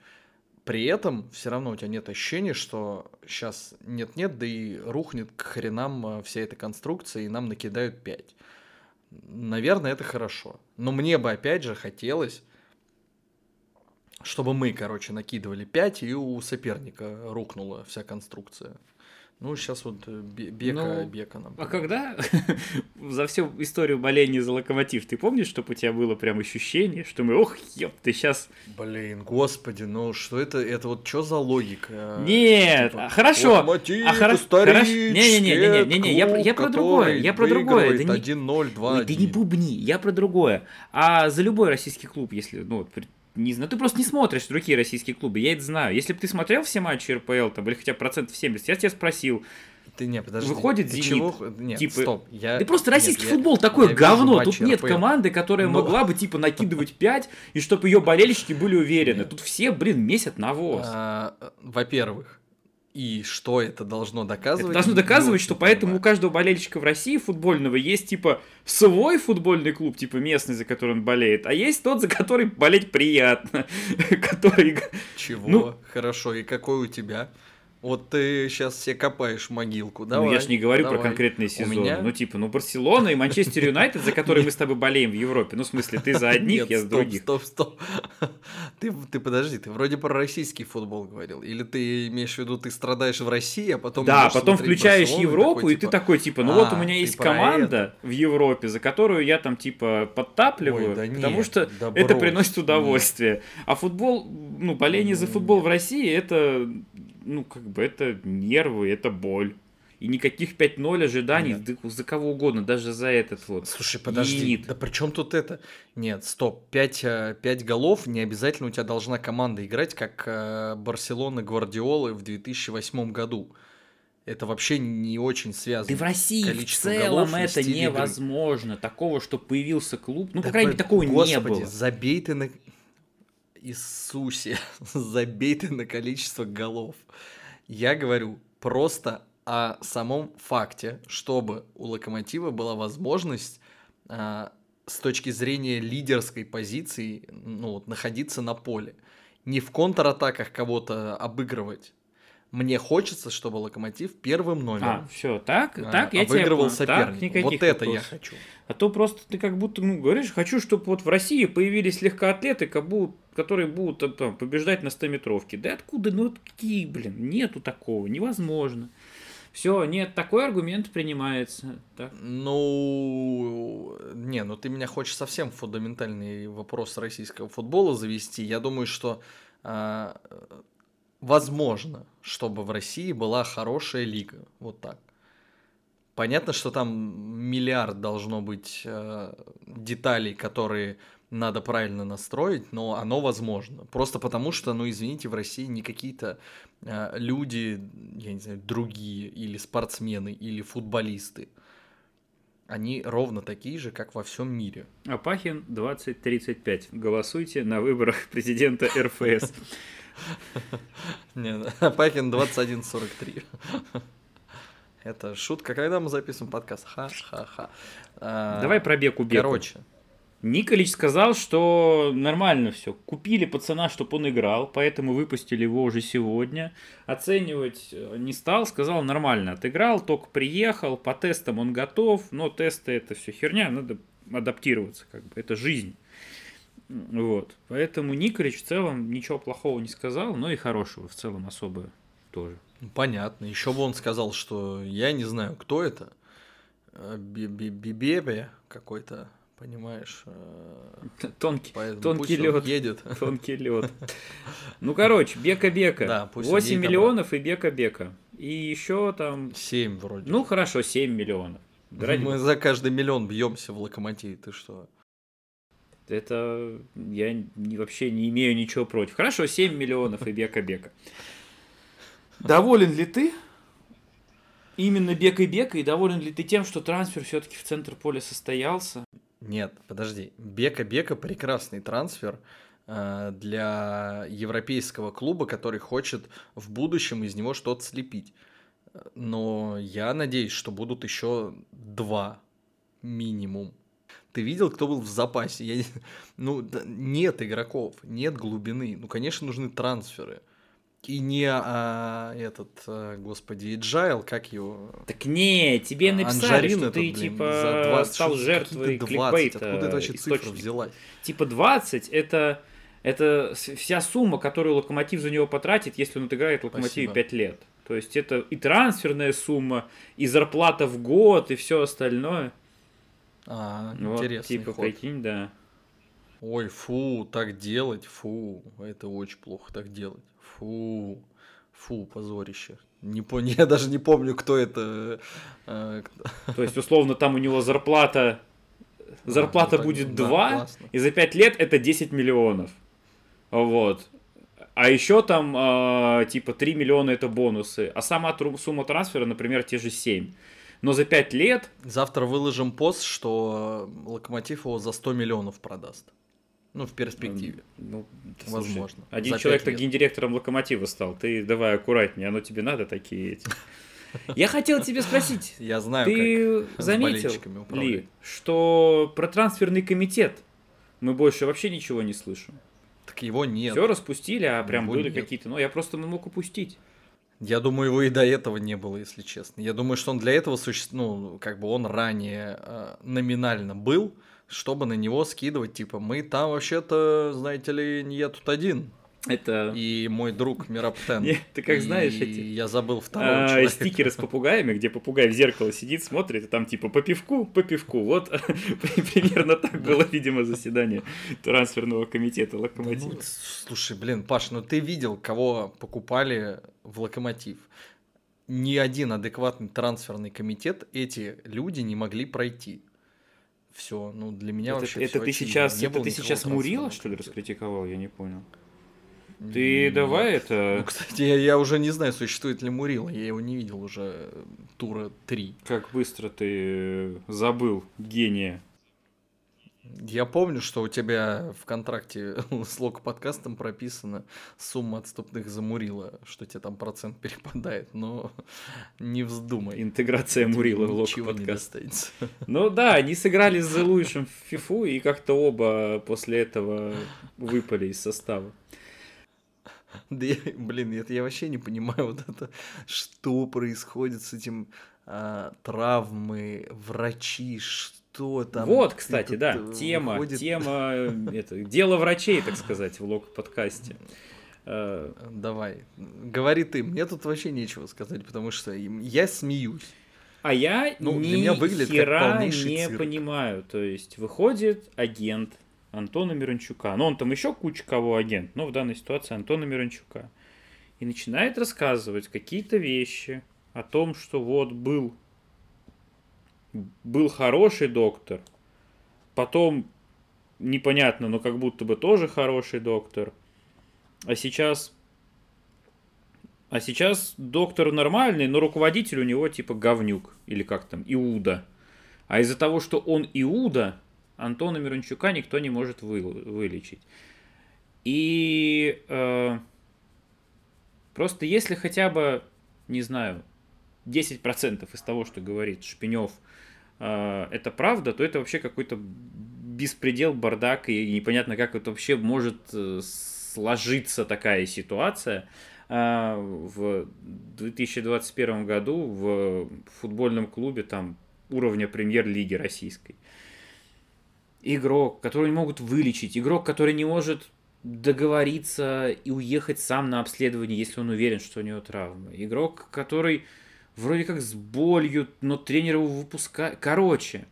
[0.65, 5.41] При этом все равно у тебя нет ощущения, что сейчас нет-нет, да и рухнет к
[5.41, 8.35] хренам э, вся эта конструкция, и нам накидают 5.
[9.29, 10.61] Наверное, это хорошо.
[10.77, 12.43] Но мне бы опять же хотелось,
[14.23, 18.77] чтобы мы, короче, накидывали 5, и у соперника рухнула вся конструкция.
[19.41, 21.55] Ну, сейчас вот э, Бека, ну, Бека нам.
[21.59, 22.17] А когда
[23.01, 27.23] за всю историю боления за локомотив, ты помнишь, чтобы у тебя было прям ощущение, что
[27.23, 28.49] мы, ох, ёп, ты сейчас...
[28.77, 32.19] Блин, господи, ну что это, это вот что за логика?
[32.27, 33.53] Нет, типа, хорошо.
[33.53, 34.37] Локомотив, а хоро...
[34.37, 34.91] хорошо.
[34.91, 37.97] Не-не-не, я, я про другое, я про другое.
[37.97, 40.65] 1-0, 2 Ты не бубни, я про другое.
[40.91, 42.89] А за любой российский клуб, если, ну,
[43.45, 45.95] не знаю, ты просто не смотришь другие российские клубы, я это знаю.
[45.95, 48.91] Если бы ты смотрел все матчи РПЛ, там, или хотя бы процентов 70, я тебя
[48.91, 49.45] спросил,
[49.97, 50.49] ты не, подожди.
[50.49, 51.05] Выходит Зенит.
[51.05, 51.37] Чего?
[51.59, 52.29] Нет, типа, стоп.
[52.31, 52.59] Я...
[52.59, 54.45] Да просто российский нет, футбол я, такое я говно.
[54.45, 54.87] Тут нет РПЛ.
[54.87, 55.81] команды, которая Но...
[55.81, 59.21] могла бы типа накидывать 5, и чтобы ее болельщики были уверены.
[59.21, 59.31] Нет.
[59.31, 60.87] Тут все, блин, месят навоз.
[60.89, 62.41] А, во-первых,
[62.99, 64.65] и что это должно доказывать?
[64.65, 69.71] Это должно доказывать, что поэтому у каждого болельщика в России футбольного есть типа свой футбольный
[69.71, 73.69] клуб, типа местный, за который он болеет, а есть тот, за который болеть приятно.
[74.21, 74.79] который...
[75.17, 75.49] Чего?
[75.49, 77.31] Ну, Хорошо, и какой у тебя?
[77.81, 80.27] Вот ты сейчас себе копаешь могилку, давай.
[80.27, 80.99] Ну, я же не говорю давай.
[80.99, 81.77] про конкретные сезоны.
[81.77, 82.01] Меня...
[82.03, 85.57] Ну, типа, ну, Барселона и Манчестер Юнайтед, за которые мы с тобой болеем в Европе.
[85.57, 87.23] Ну, в смысле, ты за одних, я за других.
[87.23, 87.81] Стоп, стоп,
[88.81, 91.41] Ты, ты подожди, ты вроде про российский футбол говорил.
[91.43, 94.05] Или ты имеешь в виду, ты страдаешь в России, а потом...
[94.05, 97.17] Да, потом включаешь Европу, и типа, ты такой, типа, ну, вот у «А, меня есть
[97.17, 102.59] команда в Европе, за которую я там, типа, подтапливаю, да потому что да это приносит
[102.59, 103.43] удовольствие.
[103.67, 104.25] А футбол,
[104.59, 106.69] ну, боление за футбол в России, это
[107.29, 109.55] ну, как бы это нервы, это боль.
[110.01, 111.79] И никаких 5-0 ожиданий Нет.
[111.83, 113.67] за кого угодно, даже за этот вот.
[113.67, 114.67] Слушай, подожди, Зенит.
[114.69, 115.61] да при чем тут это?
[115.97, 120.77] Нет, стоп, 5, 5 э, голов, не обязательно у тебя должна команда играть, как э,
[120.77, 123.53] Барселона Гвардиолы в 2008 году.
[124.25, 125.89] Это вообще не очень связано.
[125.89, 128.73] Да в России в целом это невозможно.
[128.73, 128.83] Игры.
[128.83, 131.67] Такого, что появился клуб, ну, да по крайней мере, такого господи, не было.
[131.67, 132.51] забей ты на...
[133.69, 134.59] Иисусе,
[134.95, 136.97] забей ты на количество голов.
[137.67, 143.61] Я говорю просто о самом факте, чтобы у Локомотива была возможность
[144.09, 144.53] а,
[144.87, 148.95] с точки зрения лидерской позиции ну, вот, находиться на поле.
[149.45, 151.93] Не в контратаках кого-то обыгрывать.
[152.51, 154.89] Мне хочется, чтобы Локомотив первым номером.
[154.89, 157.35] А, все, так, а, так, я обыгрывал тебя соперника.
[157.35, 157.95] Так, вот это вопросов.
[157.95, 158.37] я хочу.
[158.67, 162.67] А то просто ты как будто ну, говоришь, хочу, чтобы вот в России появились легкоатлеты,
[162.67, 165.59] как будут, которые будут э, там, побеждать на 100-метровке.
[165.59, 166.11] Да откуда?
[166.11, 168.89] Ну какие, блин, нету такого, невозможно.
[169.53, 171.81] Все, нет, такой аргумент принимается.
[171.97, 172.13] Так.
[172.19, 178.43] Ну, не, ну ты меня хочешь совсем фундаментальный вопрос российского футбола завести.
[178.43, 179.21] Я думаю, что
[179.65, 180.15] э,
[181.21, 184.45] возможно, чтобы в России была хорошая лига.
[184.61, 184.99] Вот так.
[186.15, 189.33] Понятно, что там миллиард должно быть э,
[189.67, 190.99] деталей, которые
[191.31, 193.85] надо правильно настроить, но оно возможно.
[193.85, 196.39] Просто потому что, ну извините, в России не какие-то
[196.83, 197.81] э, люди,
[198.17, 201.49] я не знаю, другие, или спортсмены, или футболисты.
[202.67, 204.87] они ровно такие же, как во всем мире.
[205.07, 206.89] Апахин 2035.
[206.93, 209.53] Голосуйте на выборах президента РФС.
[211.35, 213.43] Не, Апахин 2143.
[215.05, 216.87] Это шутка, когда мы записываем подкаст.
[216.87, 217.71] Ха-ха-ха.
[218.17, 219.43] А, Давай про Беку Беку.
[219.43, 219.77] Короче,
[220.43, 222.93] Николич сказал, что нормально все.
[222.93, 226.73] Купили пацана, чтобы он играл, поэтому выпустили его уже сегодня.
[227.07, 229.53] Оценивать э, не стал, сказал нормально.
[229.53, 233.99] Отыграл, только приехал, по тестам он готов, но тесты это все херня, надо
[234.33, 235.97] адаптироваться, как бы, это жизнь.
[236.89, 237.55] Вот.
[237.69, 241.91] Поэтому Николич в целом ничего плохого не сказал, но и хорошего в целом особо
[242.31, 242.57] тоже.
[242.95, 243.45] понятно.
[243.45, 246.13] Еще бы он сказал, что я не знаю, кто это.
[247.19, 250.23] Би- Бибебе какой-то, понимаешь?
[250.27, 252.65] э, Тонкий, тонкий лед.
[252.67, 253.03] едет.
[253.21, 253.91] Тонкий лед.
[254.81, 256.07] Ну, короче, Бека-Бека.
[256.07, 258.13] Да, пусть он 8 едет миллионов и Бека-Бека.
[258.37, 260.31] И еще там, Семь вроде.
[260.31, 261.61] ну хорошо, 7 миллионов.
[261.91, 264.89] Мы за каждый миллион бьемся в локомотиве, ты что?
[266.11, 269.15] Это я не- вообще не имею ничего против.
[269.15, 270.93] Хорошо, 7 миллионов и Бека-Бека.
[272.41, 273.33] Доволен ли ты
[274.77, 275.79] именно Бека и Бека?
[275.79, 279.05] И доволен ли ты тем, что трансфер все-таки в центр поля состоялся?
[279.41, 280.33] Нет, подожди.
[280.39, 282.39] Бека Бека прекрасный трансфер
[282.87, 288.33] э, для европейского клуба, который хочет в будущем из него что-то слепить.
[289.15, 292.41] Но я надеюсь, что будут еще два
[293.03, 293.73] минимум.
[294.39, 295.65] Ты видел, кто был в запасе?
[295.65, 295.85] Я
[296.37, 298.97] Ну, да, нет игроков, нет глубины.
[298.97, 300.43] Ну, конечно, нужны трансферы.
[301.03, 304.95] И не а, этот, а, господи, Agile, как его?
[305.09, 308.99] Так не, тебе А, написали, Анжарин что этот, ты блин, типа за 20, стал жертвой
[308.99, 309.59] какие-то 20, кликбейта.
[309.59, 310.57] Откуда это вообще цифра источника.
[310.57, 310.93] взялась?
[311.23, 312.63] Типа 20 это,
[313.03, 317.15] это вся сумма, которую Локомотив за него потратит, если он отыграет в Локомотиве Спасибо.
[317.15, 317.61] 5 лет.
[317.89, 322.53] То есть это и трансферная сумма, и зарплата в год, и все остальное.
[323.51, 324.85] А, Вот, интересный типа, ход.
[324.85, 325.51] прикинь, да.
[326.41, 330.23] Ой, фу, так делать, фу, это очень плохо так делать.
[330.41, 331.19] Фу,
[331.73, 332.77] фу, позорище.
[333.03, 333.45] Не пон...
[333.47, 335.19] Я даже не помню, кто это.
[335.67, 338.41] э, кто- То есть, условно, там у него зарплата,
[339.25, 340.87] зарплата ну так, будет да, 2, классно.
[340.93, 342.71] и за 5 лет это 10 миллионов.
[343.51, 344.07] Вот.
[344.75, 347.91] А еще там, а, типа, 3 миллиона это бонусы.
[347.95, 350.33] А сама сумма трансфера, например, те же 7.
[350.83, 356.13] Но за 5 лет Завтра выложим пост, что Локомотив его за 100 миллионов продаст.
[356.75, 357.63] Ну, в перспективе.
[357.77, 359.05] Ну, да слушай, Возможно.
[359.11, 359.81] Один За человек пять так лет.
[359.81, 361.17] гендиректором локомотива стал.
[361.17, 363.47] Ты давай аккуратнее, оно тебе надо такие эти.
[364.37, 365.57] Я хотел тебе спросить.
[365.59, 367.33] Я знаю, Ты с заметил
[367.73, 370.39] ли, что про трансферный комитет
[371.01, 372.55] мы больше вообще ничего не слышим?
[373.07, 373.15] как.
[373.17, 373.73] Так его нет.
[373.73, 375.15] Все распустили, а прям Его были нет.
[375.15, 375.49] какие-то.
[375.49, 376.79] Ну, я просто мог упустить.
[377.41, 379.61] Я думаю, его и до этого не было, если честно.
[379.61, 384.13] Я думаю, что он для этого существует, ну, как бы он ранее э, номинально был,
[384.49, 388.91] чтобы на него скидывать, типа, мы там вообще-то, знаете ли, не я тут один.
[389.27, 391.27] Это И мой друг Мираптен.
[391.53, 393.73] Ты как знаешь И эти, Я забыл второго а, человека.
[393.73, 397.63] стикеры с попугаями, где попугай в зеркало сидит, смотрит, и там типа по пивку, по
[397.63, 398.05] пивку.
[398.05, 398.31] Вот
[399.13, 401.03] примерно так было, видимо, заседание
[401.43, 403.19] трансферного комитета Ну, Локомотива.
[403.21, 407.59] слушай, блин, Паш, ну ты видел, кого покупали в Локомотив?
[408.47, 412.83] Ни один адекватный трансферный комитет эти люди не могли пройти.
[413.75, 417.17] Все, ну для меня Это, вообще это ты сейчас, это ты сейчас Мурила, что ли,
[417.17, 417.85] раскритиковал?
[417.85, 418.43] Я не понял.
[419.39, 420.77] Ты давай это...
[420.79, 423.09] Ну, кстати, я, я уже не знаю, существует ли Мурила.
[423.09, 424.31] Я его не видел уже
[424.77, 425.55] тура 3.
[425.65, 428.63] Как быстро ты э, забыл гения.
[430.01, 434.25] Я помню, что у тебя в контракте с локоподкастом прописана
[434.57, 438.33] сумма отступных за Мурила, что тебе там процент перепадает, но
[438.99, 439.83] не вздумай.
[439.83, 441.73] Интеграция Мурила в лог ничего не подкаст.
[441.73, 442.09] достанется.
[442.47, 446.95] Ну да, они сыграли с The Луишем в фифу, и как-то оба после этого
[447.37, 448.53] выпали из состава.
[450.11, 452.51] Да я, блин, это я вообще не понимаю вот это,
[452.87, 454.69] что происходит с этим
[455.07, 458.69] а, травмы, врачи, что там.
[458.69, 463.33] вот, кстати, да, э, тема, выходит- тема, э, это, дело врачей, так сказать, в лог
[463.35, 463.97] подкасте.
[464.67, 469.89] Э, Давай, говори ты, мне тут вообще нечего сказать, потому что я смеюсь.
[470.43, 472.99] А я Ну, для ни меня выглядит как хера полнейший не цирк.
[472.99, 473.63] понимаю.
[473.65, 475.55] То есть выходит агент
[475.93, 476.97] Антона Мирончука.
[476.97, 480.31] Ну, он там еще куча кого агент, но в данной ситуации Антона Мирончука.
[481.01, 485.15] И начинает рассказывать какие-то вещи о том, что вот был,
[487.05, 488.41] был хороший доктор,
[489.35, 489.89] потом
[490.59, 493.33] непонятно, но как будто бы тоже хороший доктор.
[494.27, 494.93] А сейчас
[496.71, 500.37] а сейчас доктор нормальный, но руководитель у него типа говнюк.
[500.47, 501.65] Или как там, Иуда.
[502.27, 503.99] А из-за того, что он Иуда,
[504.39, 507.01] Антона Мирончука никто не может вы, вылечить.
[508.05, 509.59] И э,
[511.13, 512.43] просто если хотя бы,
[512.87, 513.43] не знаю,
[514.07, 516.31] 10% из того, что говорит Шпинев,
[517.01, 522.57] э, это правда, то это вообще какой-то беспредел, бардак, и непонятно, как это вообще может
[522.73, 525.49] э, сложиться такая ситуация.
[525.89, 527.09] Э, в
[527.57, 529.69] 2021 году в
[530.01, 531.17] футбольном клубе там
[531.51, 533.17] уровня премьер-лиги российской.
[534.71, 537.49] Игрок, который не могут вылечить, игрок, который не может
[537.85, 542.33] договориться и уехать сам на обследование, если он уверен, что у него травма.
[542.35, 543.45] Игрок, который
[543.97, 546.77] вроде как с болью, но тренер его выпускает.
[546.81, 547.47] Короче,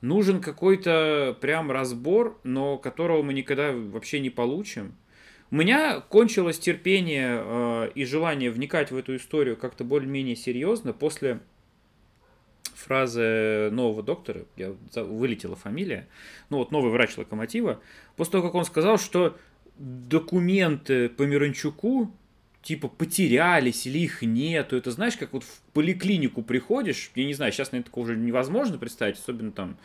[0.00, 4.96] нужен какой-то прям разбор, но которого мы никогда вообще не получим.
[5.52, 11.38] У меня кончилось терпение э, и желание вникать в эту историю как-то более-менее серьезно после
[12.74, 16.08] фразы нового доктора, я вылетела фамилия,
[16.48, 17.80] ну вот новый врач Локомотива,
[18.16, 19.36] после того, как он сказал, что
[19.78, 22.12] документы по Миранчуку
[22.62, 24.76] типа потерялись или их нету.
[24.76, 28.76] Это знаешь, как вот в поликлинику приходишь, я не знаю, сейчас, наверное, такого уже невозможно
[28.76, 29.78] представить, особенно там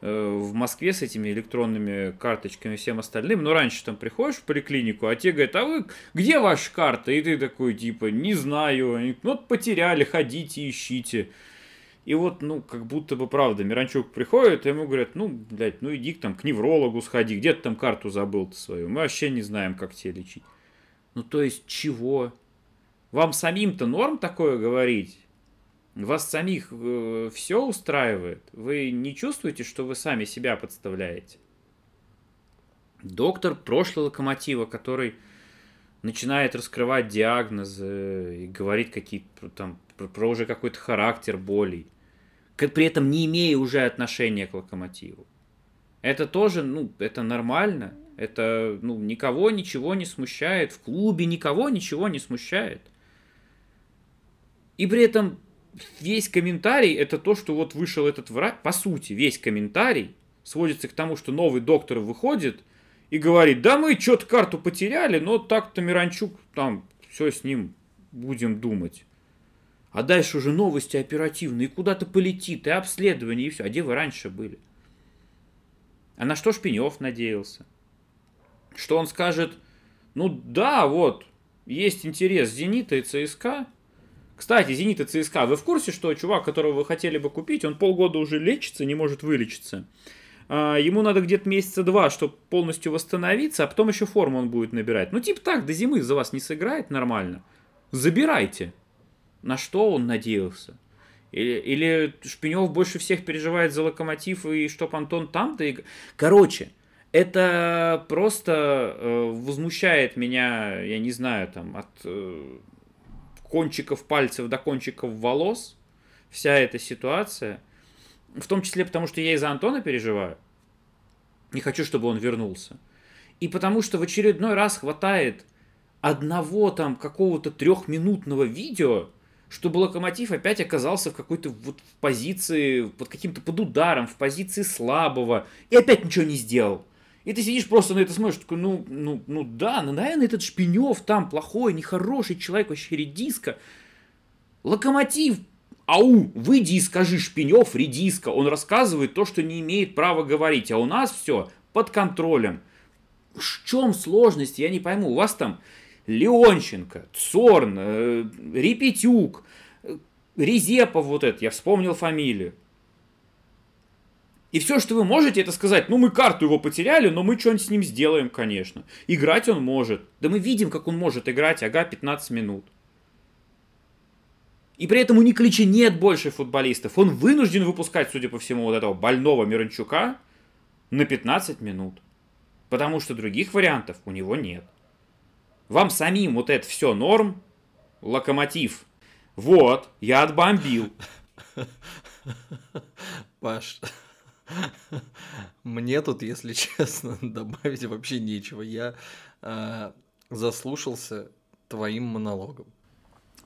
[0.00, 4.42] э, в Москве с этими электронными карточками и всем остальным, но раньше там приходишь в
[4.42, 7.10] поликлинику, а те говорят, а вы, где ваша карта?
[7.10, 11.30] И ты такой, типа, не знаю, ну вот потеряли, ходите, ищите.
[12.04, 15.94] И вот, ну, как будто бы правда, Миранчук приходит, и ему говорят, ну, блядь, ну
[15.94, 19.76] иди там к неврологу сходи, где ты там карту забыл-то свою, мы вообще не знаем,
[19.76, 20.42] как тебя лечить.
[21.14, 22.32] Ну, то есть, чего?
[23.12, 25.18] Вам самим-то норм такое говорить?
[25.94, 28.42] Вас самих э, все устраивает?
[28.52, 31.38] Вы не чувствуете, что вы сами себя подставляете?
[33.02, 35.14] Доктор прошлого локомотива, который
[36.00, 41.86] начинает раскрывать диагнозы и говорит какие-то там про, про уже какой-то характер болей,
[42.56, 45.26] при этом не имея уже отношения к локомотиву.
[46.02, 47.94] Это тоже, ну, это нормально.
[48.16, 50.72] Это, ну, никого ничего не смущает.
[50.72, 52.82] В клубе никого ничего не смущает.
[54.76, 55.38] И при этом
[56.00, 58.54] весь комментарий это то, что вот вышел этот врач.
[58.62, 62.60] По сути, весь комментарий сводится к тому, что новый доктор выходит
[63.10, 67.74] и говорит, да мы что-то карту потеряли, но так-то Миранчук там все с ним
[68.10, 69.04] будем думать.
[69.92, 73.64] А дальше уже новости оперативные, куда-то полетит, и обследование, и все.
[73.64, 74.58] А где вы раньше были?
[76.16, 77.66] А на что Шпинев надеялся?
[78.74, 79.52] Что он скажет,
[80.14, 81.26] ну да, вот,
[81.66, 83.66] есть интерес Зенита и ЦСКА.
[84.36, 87.76] Кстати, Зенит и ЦСКА, вы в курсе, что чувак, которого вы хотели бы купить, он
[87.76, 89.86] полгода уже лечится, не может вылечиться?
[90.48, 94.72] А, ему надо где-то месяца два, чтобы полностью восстановиться, а потом еще форму он будет
[94.72, 95.12] набирать.
[95.12, 97.44] Ну, типа так, до зимы за вас не сыграет нормально.
[97.90, 98.72] Забирайте.
[99.42, 100.76] На что он надеялся?
[101.32, 105.64] Или, или Шпинев больше всех переживает за локомотив и чтоб Антон там-то...
[105.64, 105.78] И...
[106.16, 106.70] Короче,
[107.10, 112.58] это просто э, возмущает меня, я не знаю, там, от э,
[113.42, 115.76] кончиков пальцев до кончиков волос,
[116.30, 117.60] вся эта ситуация.
[118.34, 120.38] В том числе потому, что я из-за Антона переживаю.
[121.52, 122.78] Не хочу, чтобы он вернулся.
[123.40, 125.44] И потому что в очередной раз хватает
[126.00, 129.10] одного там какого-то трехминутного видео,
[129.52, 135.46] чтобы Локомотив опять оказался в какой-то вот позиции, под каким-то под ударом, в позиции слабого,
[135.68, 136.86] и опять ничего не сделал.
[137.24, 140.42] И ты сидишь просто на это смотришь, такой, ну, ну, ну да, ну, наверное, этот
[140.42, 143.58] Шпинев там плохой, нехороший человек, вообще редиска.
[144.64, 145.36] Локомотив,
[145.84, 148.30] ау, выйди и скажи Шпинев, редиска.
[148.30, 152.62] Он рассказывает то, что не имеет права говорить, а у нас все под контролем.
[153.34, 155.10] В чем сложность, я не пойму.
[155.10, 155.60] У вас там
[156.06, 159.44] Леонченко, Цорн, э, Репетюк,
[159.82, 159.98] э,
[160.36, 162.54] Резепов вот этот, я вспомнил фамилию.
[164.52, 167.62] И все, что вы можете, это сказать, ну мы карту его потеряли, но мы что-нибудь
[167.62, 168.84] с ним сделаем, конечно.
[169.06, 170.02] Играть он может.
[170.20, 172.64] Да мы видим, как он может играть, ага, 15 минут.
[174.76, 176.98] И при этом у Николича нет больше футболистов.
[176.98, 180.18] Он вынужден выпускать, судя по всему, вот этого больного Миранчука
[180.90, 182.02] на 15 минут.
[182.68, 184.64] Потому что других вариантов у него нет.
[185.68, 187.42] Вам самим вот это все норм?
[188.00, 188.84] Локомотив.
[189.36, 190.92] Вот, я отбомбил.
[193.40, 193.80] Паш,
[195.64, 198.62] мне тут, если честно, добавить вообще нечего.
[198.62, 198.94] Я
[199.40, 199.92] э,
[200.30, 201.30] заслушался
[201.68, 202.66] твоим монологом.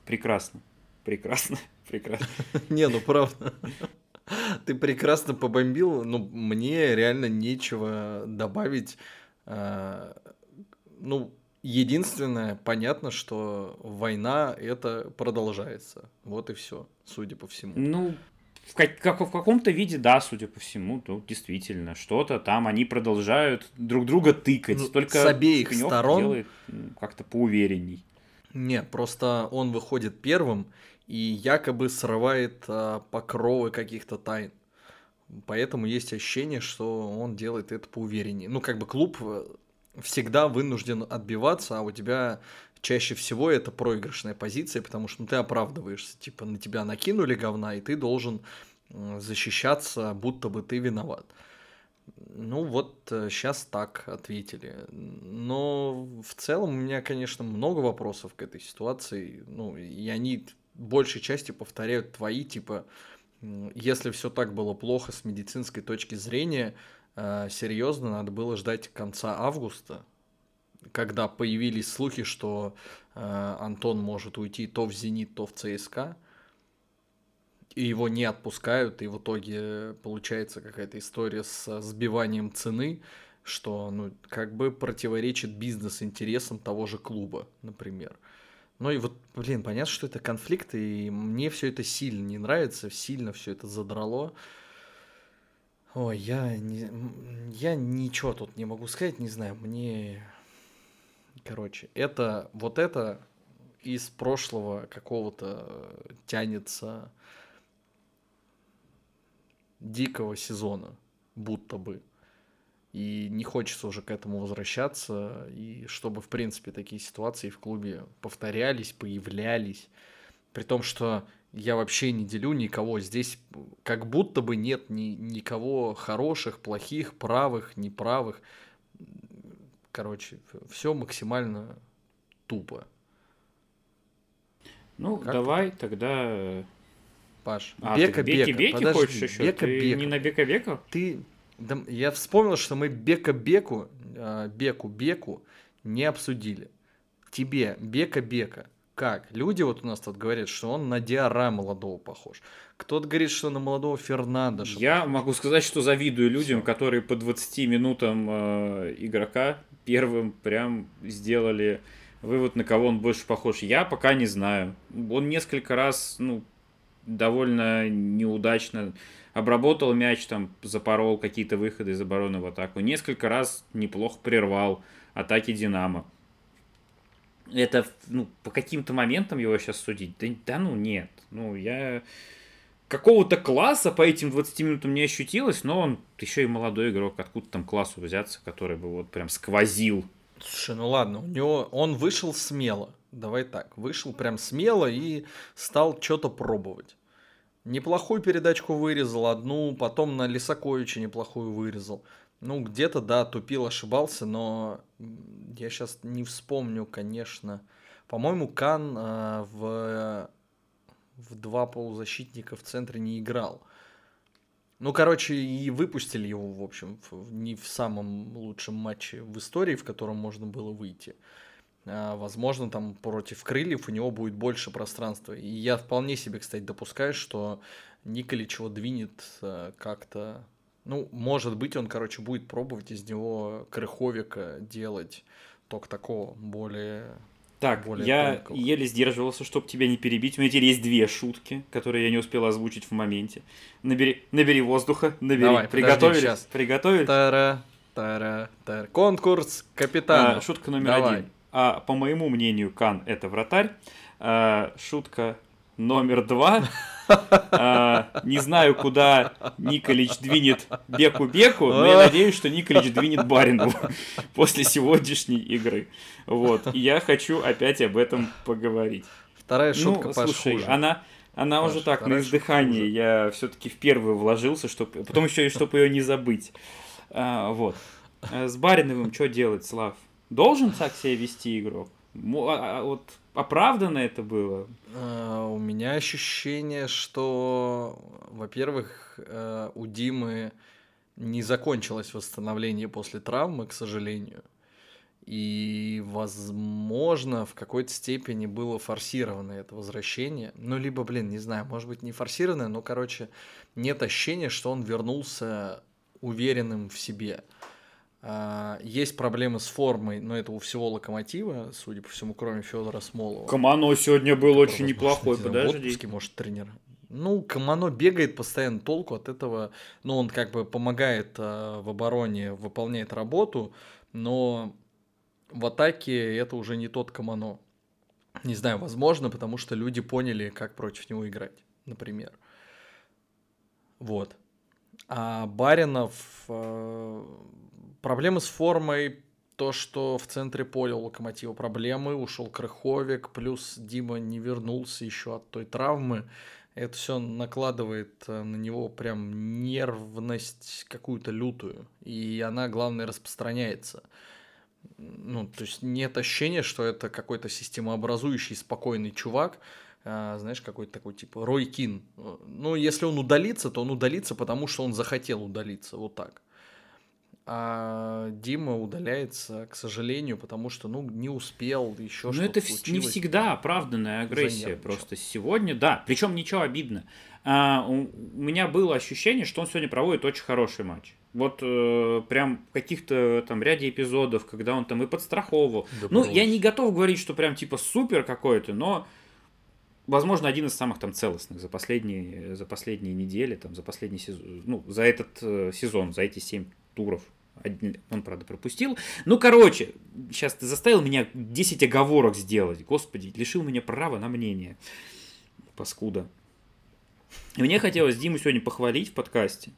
[0.05, 0.61] Прекрасно,
[1.05, 2.27] прекрасно, прекрасно.
[2.69, 3.55] Не, ну правда.
[4.65, 8.99] Ты прекрасно побомбил, но мне реально нечего добавить.
[9.45, 10.15] Э,
[10.99, 11.33] ну,
[11.67, 16.09] Единственное, понятно, что война это продолжается.
[16.23, 17.73] Вот и все, судя по всему.
[17.75, 18.15] Ну,
[18.67, 22.85] в, как, как, в каком-то виде, да, судя по всему, ну, действительно, что-то там они
[22.85, 24.79] продолжают друг друга тыкать.
[24.79, 26.47] Ну, Только с обеих сторон делает
[27.01, 28.05] как-то поуверенней.
[28.55, 30.69] Нет, просто он выходит первым
[31.09, 34.53] и якобы срывает а, покровы каких-то тайн.
[35.47, 38.49] Поэтому есть ощущение, что он делает это поувереннее.
[38.49, 39.47] Ну, как бы клуб э,
[40.01, 42.41] всегда вынужден отбиваться, а у тебя
[42.81, 47.75] чаще всего это проигрышная позиция, потому что ну, ты оправдываешься, типа на тебя накинули говна,
[47.75, 48.41] и ты должен
[48.91, 51.27] защищаться, будто бы ты виноват.
[52.29, 54.77] Ну вот сейчас э, так ответили.
[54.91, 59.43] Но в целом у меня, конечно, много вопросов к этой ситуации.
[59.47, 62.87] Ну, и они большей части повторяют твои, типа,
[63.75, 66.75] если все так было плохо с медицинской точки зрения,
[67.17, 70.05] серьезно, надо было ждать конца августа,
[70.93, 72.75] когда появились слухи, что
[73.15, 76.17] э, Антон может уйти то в Зенит, то в ЦСКА,
[77.75, 83.03] и его не отпускают, и в итоге получается какая-то история с сбиванием цены,
[83.43, 88.17] что ну, как бы противоречит бизнес-интересам того же клуба, например.
[88.79, 92.91] Ну и вот, блин, понятно, что это конфликт, и мне все это сильно не нравится,
[92.91, 94.33] сильно все это задрало.
[95.97, 96.91] Ой, я, не,
[97.53, 100.23] я ничего тут не могу сказать, не знаю, мне
[101.43, 103.27] Короче, это вот это
[103.81, 107.11] из прошлого какого-то тянется
[109.81, 110.95] дикого сезона,
[111.35, 112.03] будто бы.
[112.93, 118.05] И не хочется уже к этому возвращаться, и чтобы, в принципе, такие ситуации в клубе
[118.21, 119.89] повторялись, появлялись.
[120.53, 123.01] При том, что я вообще не делю никого.
[123.01, 123.39] Здесь
[123.83, 128.41] как будто бы нет ни, никого хороших, плохих, правых, неправых.
[129.93, 131.79] Короче, все максимально
[132.47, 132.87] тупо.
[134.99, 135.77] Ну, как давай ты?
[135.77, 136.65] тогда...
[137.45, 138.51] Паш, а, Бека Бека.
[138.51, 139.43] Беки Беки Подожди, хочешь еще?
[139.45, 139.99] Бека ты Бека.
[139.99, 140.81] не на Бека Бека?
[140.91, 141.23] Ты...
[141.59, 143.89] Да, я вспомнил, что мы Бека Беку,
[144.55, 145.43] Беку Беку
[145.85, 146.71] не обсудили.
[147.31, 148.69] Тебе Бека Бека.
[148.97, 149.27] Как?
[149.31, 152.41] Люди вот у нас тут говорят, что он на Диара молодого похож.
[152.79, 154.65] Кто-то говорит, что на молодого Фернандо.
[154.65, 156.65] Я могу сказать, что завидую людям, Всё.
[156.67, 161.83] которые по 20 минутам э, игрока первым прям сделали
[162.23, 163.59] вывод, на кого он больше похож.
[163.59, 164.75] Я пока не знаю.
[165.11, 166.43] Он несколько раз, ну,
[167.05, 168.95] довольно неудачно
[169.35, 172.81] обработал мяч, там, запорол какие-то выходы из обороны в атаку.
[172.81, 174.83] Несколько раз неплохо прервал
[175.13, 176.07] атаки Динамо.
[177.53, 180.17] Это, ну, по каким-то моментам его сейчас судить?
[180.19, 181.11] Да, да ну, нет.
[181.31, 182.03] Ну, я
[182.89, 187.47] какого-то класса по этим 20 минутам не ощутилось, но он еще и молодой игрок, откуда
[187.49, 190.05] там классу взяться, который бы вот прям сквозил.
[190.41, 195.99] Слушай, ну ладно, у него он вышел смело, давай так, вышел прям смело и стал
[196.01, 196.97] что-то пробовать.
[197.65, 202.05] Неплохую передачку вырезал, одну, потом на Лисаковича неплохую вырезал.
[202.41, 207.63] Ну, где-то, да, тупил, ошибался, но я сейчас не вспомню, конечно.
[208.09, 210.31] По-моему, Кан э, в
[211.17, 213.63] в два полузащитника в центре не играл.
[214.79, 219.85] Ну, короче, и выпустили его, в общем, не в самом лучшем матче в истории, в
[219.85, 221.17] котором можно было выйти.
[221.87, 225.33] А, возможно, там против крыльев у него будет больше пространства.
[225.33, 227.61] И я вполне себе, кстати, допускаю, что
[228.05, 230.45] Николич его двинет а, как-то...
[230.87, 235.25] Ну, может быть, он, короче, будет пробовать из него крыховика делать
[235.69, 237.07] только такого более
[237.59, 238.57] так, более я тонкого.
[238.57, 240.39] еле сдерживался, чтобы тебя не перебить.
[240.39, 243.43] У меня теперь есть две шутки, которые я не успел озвучить в моменте.
[243.83, 245.47] Набери, набери воздуха, набери.
[245.47, 246.21] Давай, Приготовились?
[246.21, 246.49] Сейчас.
[246.53, 247.07] Приготовились?
[247.07, 247.63] Тара,
[247.95, 248.87] тара, тара.
[248.93, 250.37] Конкурс капитана.
[250.37, 251.15] А, шутка номер Давай.
[251.19, 251.31] один.
[251.51, 253.73] А, по моему мнению, Кан это вратарь.
[254.21, 255.39] А, шутка
[255.77, 256.63] номер два.
[257.09, 263.75] А, не знаю, куда Николич двинет Беку-Беку, но я надеюсь, что Николич двинет Баринову
[264.35, 265.89] после сегодняшней игры.
[266.27, 266.75] Вот.
[266.75, 269.05] И я хочу опять об этом поговорить.
[269.37, 270.67] Вторая ну, шутка ну, слушай, хуже.
[270.67, 271.03] она,
[271.35, 272.87] она Паш, уже так на издыхании.
[272.87, 276.53] Я все-таки в первую вложился, чтобы потом еще и чтобы ее не забыть.
[277.11, 277.77] А, вот.
[278.23, 279.95] А с Бариновым что делать, Слав?
[280.31, 281.89] Должен так себя вести игрок?
[282.25, 284.69] А, а, вот оправданно это было?
[284.95, 287.99] А, у меня ощущение, что,
[288.31, 290.53] во-первых, э, у Димы
[291.17, 294.43] не закончилось восстановление после травмы, к сожалению.
[295.27, 300.53] И, возможно, в какой-то степени было форсированное это возвращение.
[300.55, 303.29] Ну, либо, блин, не знаю, может быть, не форсированное, но, короче,
[303.75, 305.83] нет ощущения, что он вернулся
[306.21, 307.43] уверенным в себе.
[308.29, 312.99] А, есть проблемы с формой, но это у всего локомотива, судя по всему, кроме Федора
[312.99, 313.47] Смолова.
[313.47, 315.79] Камано сегодня был очень неплохой, подожди.
[315.79, 316.67] В отпуске, может, тренер.
[317.09, 319.71] Ну, Камано бегает постоянно, толку от этого,
[320.03, 323.73] ну, он как бы помогает э, в обороне, выполняет работу,
[324.13, 324.75] но
[325.53, 327.61] в атаке это уже не тот Камано.
[328.43, 332.33] Не знаю, возможно, потому что люди поняли, как против него играть, например.
[334.01, 334.35] Вот.
[335.07, 336.13] А Баринов...
[336.49, 337.25] Э,
[338.07, 339.25] проблемы с формой,
[339.57, 345.35] то, что в центре поля у Локомотива проблемы, ушел Крыховик, плюс Дима не вернулся еще
[345.35, 346.31] от той травмы.
[346.77, 351.89] Это все накладывает э, на него прям нервность какую-то лютую.
[352.05, 354.05] И она, главное, распространяется.
[354.99, 359.59] Ну, то есть нет ощущения, что это какой-то системообразующий спокойный чувак,
[360.05, 362.05] а, знаешь, какой-то такой типа Рой Кин.
[362.47, 366.41] Ну, если он удалится, то он удалится, потому что он захотел удалиться, вот так.
[367.49, 372.99] А Дима удаляется, к сожалению, потому что, ну, не успел, еще что-то Ну, это не
[372.99, 374.75] всегда оправданная агрессия.
[374.75, 376.03] Просто сегодня, да.
[376.09, 377.05] Причем ничего обидно.
[377.45, 381.15] А, у, у меня было ощущение, что он сегодня проводит очень хороший матч.
[381.35, 385.87] Вот э, прям каких-то там ряде эпизодов, когда он там и подстраховывал.
[386.01, 389.07] Да ну, я не готов говорить, что прям типа супер какой-то, но
[390.09, 394.63] возможно, один из самых там целостных за последние, за последние недели, там, за последний сезон,
[394.65, 397.23] ну, за этот э, сезон, за эти семь туров
[398.11, 398.97] он, правда, пропустил.
[399.25, 399.91] Ну, короче,
[400.31, 402.85] сейчас ты заставил меня 10 оговорок сделать.
[402.85, 404.77] Господи, лишил меня права на мнение.
[405.75, 406.29] Паскуда.
[407.57, 409.73] И мне хотелось Диму сегодня похвалить в подкасте.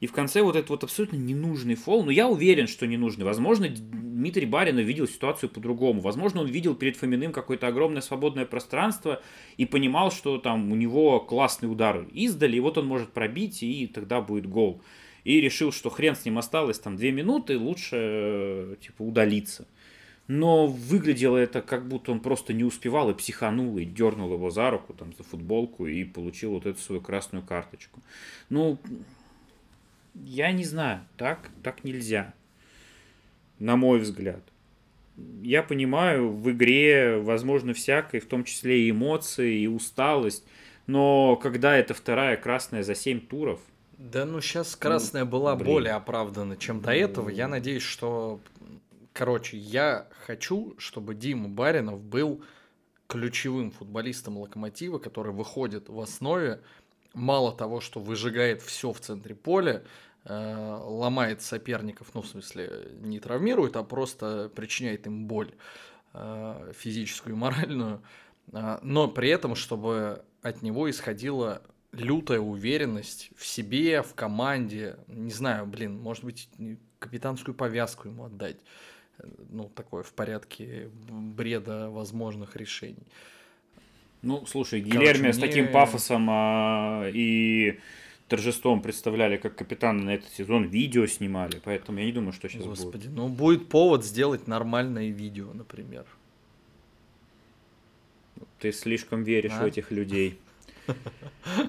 [0.00, 3.24] И в конце вот этот вот абсолютно ненужный фол, но я уверен, что ненужный.
[3.24, 6.00] Возможно, Дмитрий Баринов видел ситуацию по-другому.
[6.00, 9.22] Возможно, он видел перед Фоминым какое-то огромное свободное пространство
[9.56, 13.86] и понимал, что там у него классный удар издали, и вот он может пробить, и
[13.86, 14.82] тогда будет гол
[15.24, 19.66] и решил, что хрен с ним осталось там две минуты, лучше э, типа удалиться.
[20.26, 24.70] Но выглядело это, как будто он просто не успевал и психанул, и дернул его за
[24.70, 28.00] руку, там, за футболку, и получил вот эту свою красную карточку.
[28.48, 28.78] Ну,
[30.14, 32.32] я не знаю, так, так нельзя,
[33.58, 34.42] на мой взгляд.
[35.42, 40.44] Я понимаю, в игре возможно всякое, в том числе и эмоции, и усталость,
[40.86, 43.60] но когда это вторая красная за 7 туров–
[43.98, 45.66] да, ну сейчас красная ну, была блин.
[45.66, 47.28] более оправдана, чем до этого.
[47.28, 48.40] Я надеюсь, что...
[49.12, 52.42] Короче, я хочу, чтобы Дима Баринов был
[53.06, 56.60] ключевым футболистом Локомотива, который выходит в основе,
[57.12, 59.84] мало того, что выжигает все в центре поля,
[60.24, 65.52] э, ломает соперников, ну, в смысле, не травмирует, а просто причиняет им боль
[66.12, 68.02] э, физическую и моральную,
[68.52, 71.62] э, но при этом, чтобы от него исходила
[71.98, 74.96] лютая уверенность в себе, в команде.
[75.08, 76.48] Не знаю, блин, может быть,
[76.98, 78.56] капитанскую повязку ему отдать.
[79.50, 83.06] Ну, такое в порядке бреда возможных решений.
[84.22, 87.78] Ну, слушай, Гильерми с таким пафосом а, и
[88.28, 92.64] торжеством представляли как капитана на этот сезон, видео снимали, поэтому я не думаю, что сейчас
[92.64, 93.16] Господи, будет.
[93.16, 96.06] ну будет повод сделать нормальное видео, например.
[98.58, 99.62] Ты слишком веришь а?
[99.62, 100.38] в этих людей.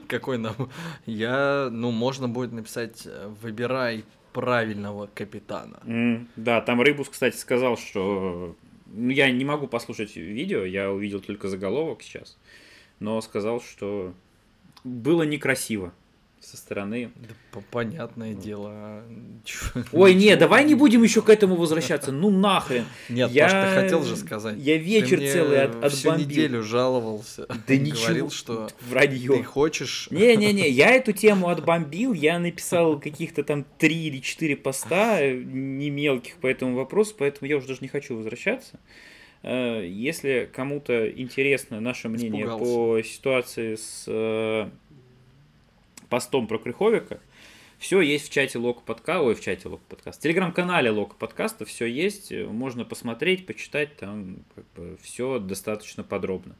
[0.07, 0.69] Какой нам?
[1.05, 4.03] Я, ну, можно будет написать э, «Выбирай
[4.33, 5.79] правильного капитана».
[5.83, 8.55] Mm, да, там Рыбус, кстати, сказал, что...
[8.87, 12.37] Ну, я не могу послушать видео, я увидел только заголовок сейчас,
[12.99, 14.13] но сказал, что
[14.83, 15.91] было некрасиво
[16.45, 17.11] со стороны.
[17.15, 18.69] Да, понятное дело.
[18.71, 19.03] А
[19.91, 22.11] Ой, не, давай не будем еще к этому возвращаться.
[22.11, 22.85] Ну нахрен.
[23.09, 23.43] Нет, я...
[23.45, 24.57] Паш, ты хотел же сказать.
[24.57, 25.89] Я вечер ты целый от, отбомбил.
[25.89, 27.47] Всю неделю жаловался.
[27.67, 28.05] Да ничего.
[28.05, 29.37] Говорил, что вранье.
[29.37, 30.07] Ты хочешь...
[30.11, 32.13] Не-не-не, я эту тему отбомбил.
[32.13, 37.57] Я написал каких-то там три или четыре поста, не мелких по этому вопросу, поэтому я
[37.57, 38.79] уже даже не хочу возвращаться.
[39.47, 42.65] Э, если кому-то интересно наше мнение Испугался.
[42.65, 44.69] по ситуации с э,
[46.07, 47.19] постом про Крыховика.
[47.77, 51.65] Все есть в чате Лока подкаста, ой, в чате Лока подкаста, в телеграм-канале Лока подкаста
[51.65, 56.55] все есть, можно посмотреть, почитать, там как бы все достаточно подробно.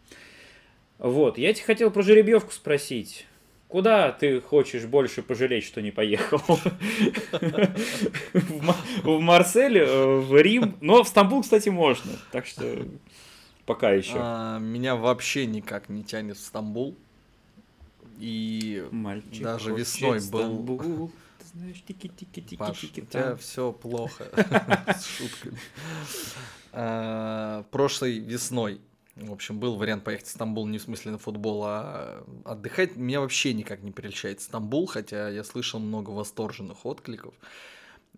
[0.97, 3.25] Вот, я тебе хотел про жеребьевку спросить.
[3.67, 6.39] Куда ты хочешь больше пожалеть, что не поехал?
[9.03, 12.85] В Марсель, э, в Рим, но в Стамбул, кстати, можно, так что
[13.65, 14.15] пока еще.
[14.17, 16.95] А, меня вообще никак не тянет в Стамбул.
[18.17, 21.11] И Мальчик даже весной был...
[21.53, 22.57] знаешь, тики-тики-тики-тики.
[22.57, 24.25] Паш, у тебя все плохо
[24.97, 25.57] с шутками.
[26.73, 28.81] А, прошлой весной
[29.15, 32.97] в общем, был вариант поехать в Стамбул не в смысле на футбол, а отдыхать.
[32.97, 37.33] Меня вообще никак не прельщает Стамбул, хотя я слышал много восторженных откликов.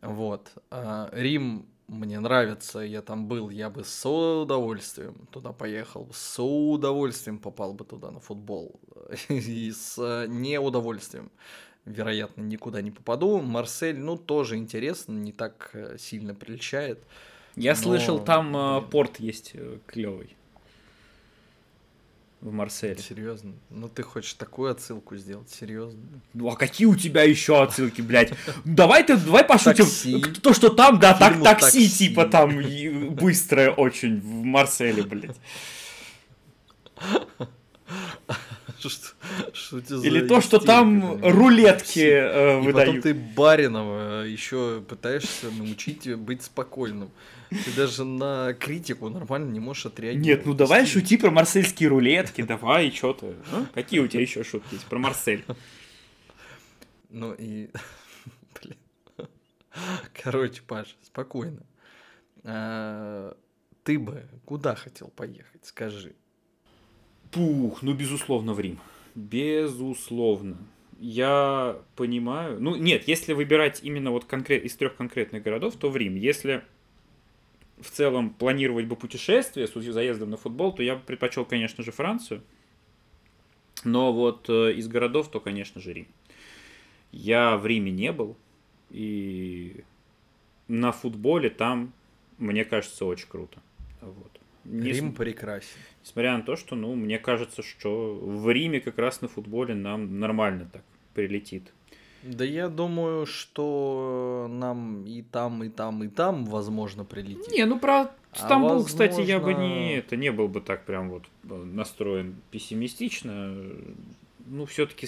[0.02, 0.52] Вот.
[0.72, 7.40] А, Рим мне нравится, я там был, я бы с удовольствием туда поехал, с удовольствием
[7.40, 8.80] попал бы туда на футбол.
[9.30, 11.32] И с неудовольствием,
[11.86, 13.42] вероятно, никуда не попаду.
[13.42, 17.00] Марсель, ну, тоже интересно, не так э, сильно приличает.
[17.56, 20.37] Я но, слышал, там э, порт есть э, клевый.
[22.42, 22.98] В Марселе.
[22.98, 23.54] Серьезно?
[23.72, 25.50] Ну ты хочешь такую отсылку сделать?
[25.50, 26.00] Серьезно?
[26.34, 28.32] Ну а какие у тебя еще отсылки, блядь?
[28.64, 29.86] Давай ты, давай пошутим.
[29.86, 30.22] Такси.
[30.44, 31.90] То, что там, да, так такси, «Такси».
[31.90, 32.62] типа там
[33.16, 35.36] быстрое очень в Марселе, блядь.
[39.54, 43.04] Что, что Или то, что там рулетки э, И потом выдают.
[43.04, 47.10] ты Баринова еще пытаешься научить быть спокойным.
[47.50, 50.28] Ты даже на критику нормально не можешь отреагировать.
[50.28, 53.36] Нет, ну давай шути про марсельские рулетки, давай, что ты.
[53.52, 53.66] а?
[53.74, 55.44] Какие у тебя еще шутки есть про Марсель?
[57.10, 57.70] Ну и...
[58.62, 58.78] Блин.
[60.22, 61.62] Короче, Паш, спокойно.
[62.44, 63.36] А,
[63.84, 66.16] Ты бы куда хотел поехать, скажи?
[67.32, 68.80] Пух, ну безусловно в Рим.
[69.16, 70.58] Безусловно.
[71.00, 72.60] Я понимаю.
[72.60, 76.16] Ну нет, если выбирать именно вот конкрет из трех конкретных городов, то в Рим.
[76.16, 76.64] Если
[77.80, 81.92] в целом планировать бы путешествие с заездом на футбол, то я бы предпочел, конечно же,
[81.92, 82.42] Францию.
[83.84, 86.08] Но вот э, из городов, то, конечно же, Рим.
[87.12, 88.36] Я в Риме не был,
[88.90, 89.84] и
[90.68, 91.94] на футболе там,
[92.38, 93.62] мне кажется, очень круто.
[94.02, 94.37] Вот.
[94.68, 95.70] Не Рим прекрасен.
[96.04, 100.20] Несмотря на то, что, ну, мне кажется, что в Риме как раз на футболе нам
[100.20, 101.72] нормально так прилетит.
[102.24, 107.52] Да я думаю, что нам и там, и там, и там, возможно, прилетит.
[107.52, 110.86] Не, ну про Стамбул, А кстати, я бы возможно- не это не был бы так
[110.86, 113.56] прям вот э, настроен пессимистично.
[114.46, 115.08] Ну, все-таки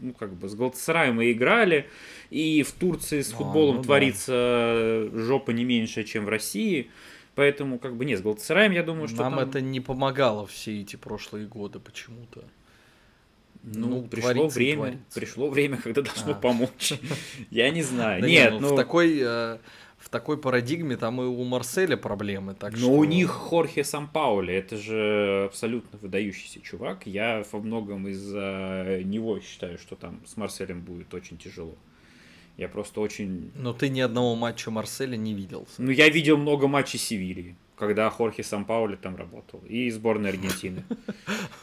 [0.00, 1.88] ну, как бы с Галатасараем мы играли,
[2.30, 3.86] и в Турции с А, футболом ну да.
[3.86, 6.90] творится жопа не меньше, чем в России.
[7.34, 10.80] Поэтому, как бы, нет, с Галатасараем, я думаю, что Нам там- это не помогало все
[10.80, 12.44] эти прошлые годы почему-то.
[13.64, 15.20] Ну, ну, пришло творится время, творится.
[15.20, 16.34] пришло время, когда должно А.
[16.34, 16.92] помочь.
[17.50, 18.20] Я не знаю.
[18.20, 19.58] Да Нет, не, ну, в такой э,
[19.96, 24.52] в такой парадигме там и у Марселя проблемы, так но что у них Хорхе Сампаули,
[24.52, 27.06] это же абсолютно выдающийся чувак.
[27.06, 31.74] Я во многом из-за него считаю, что там с Марселем будет очень тяжело.
[32.56, 33.50] Я просто очень...
[33.54, 35.66] Но ты ни одного матча Марселя не видел.
[35.78, 40.84] Ну, я видел много матчей Севильи, когда Хорхе Сампаули там работал, и сборной Аргентины.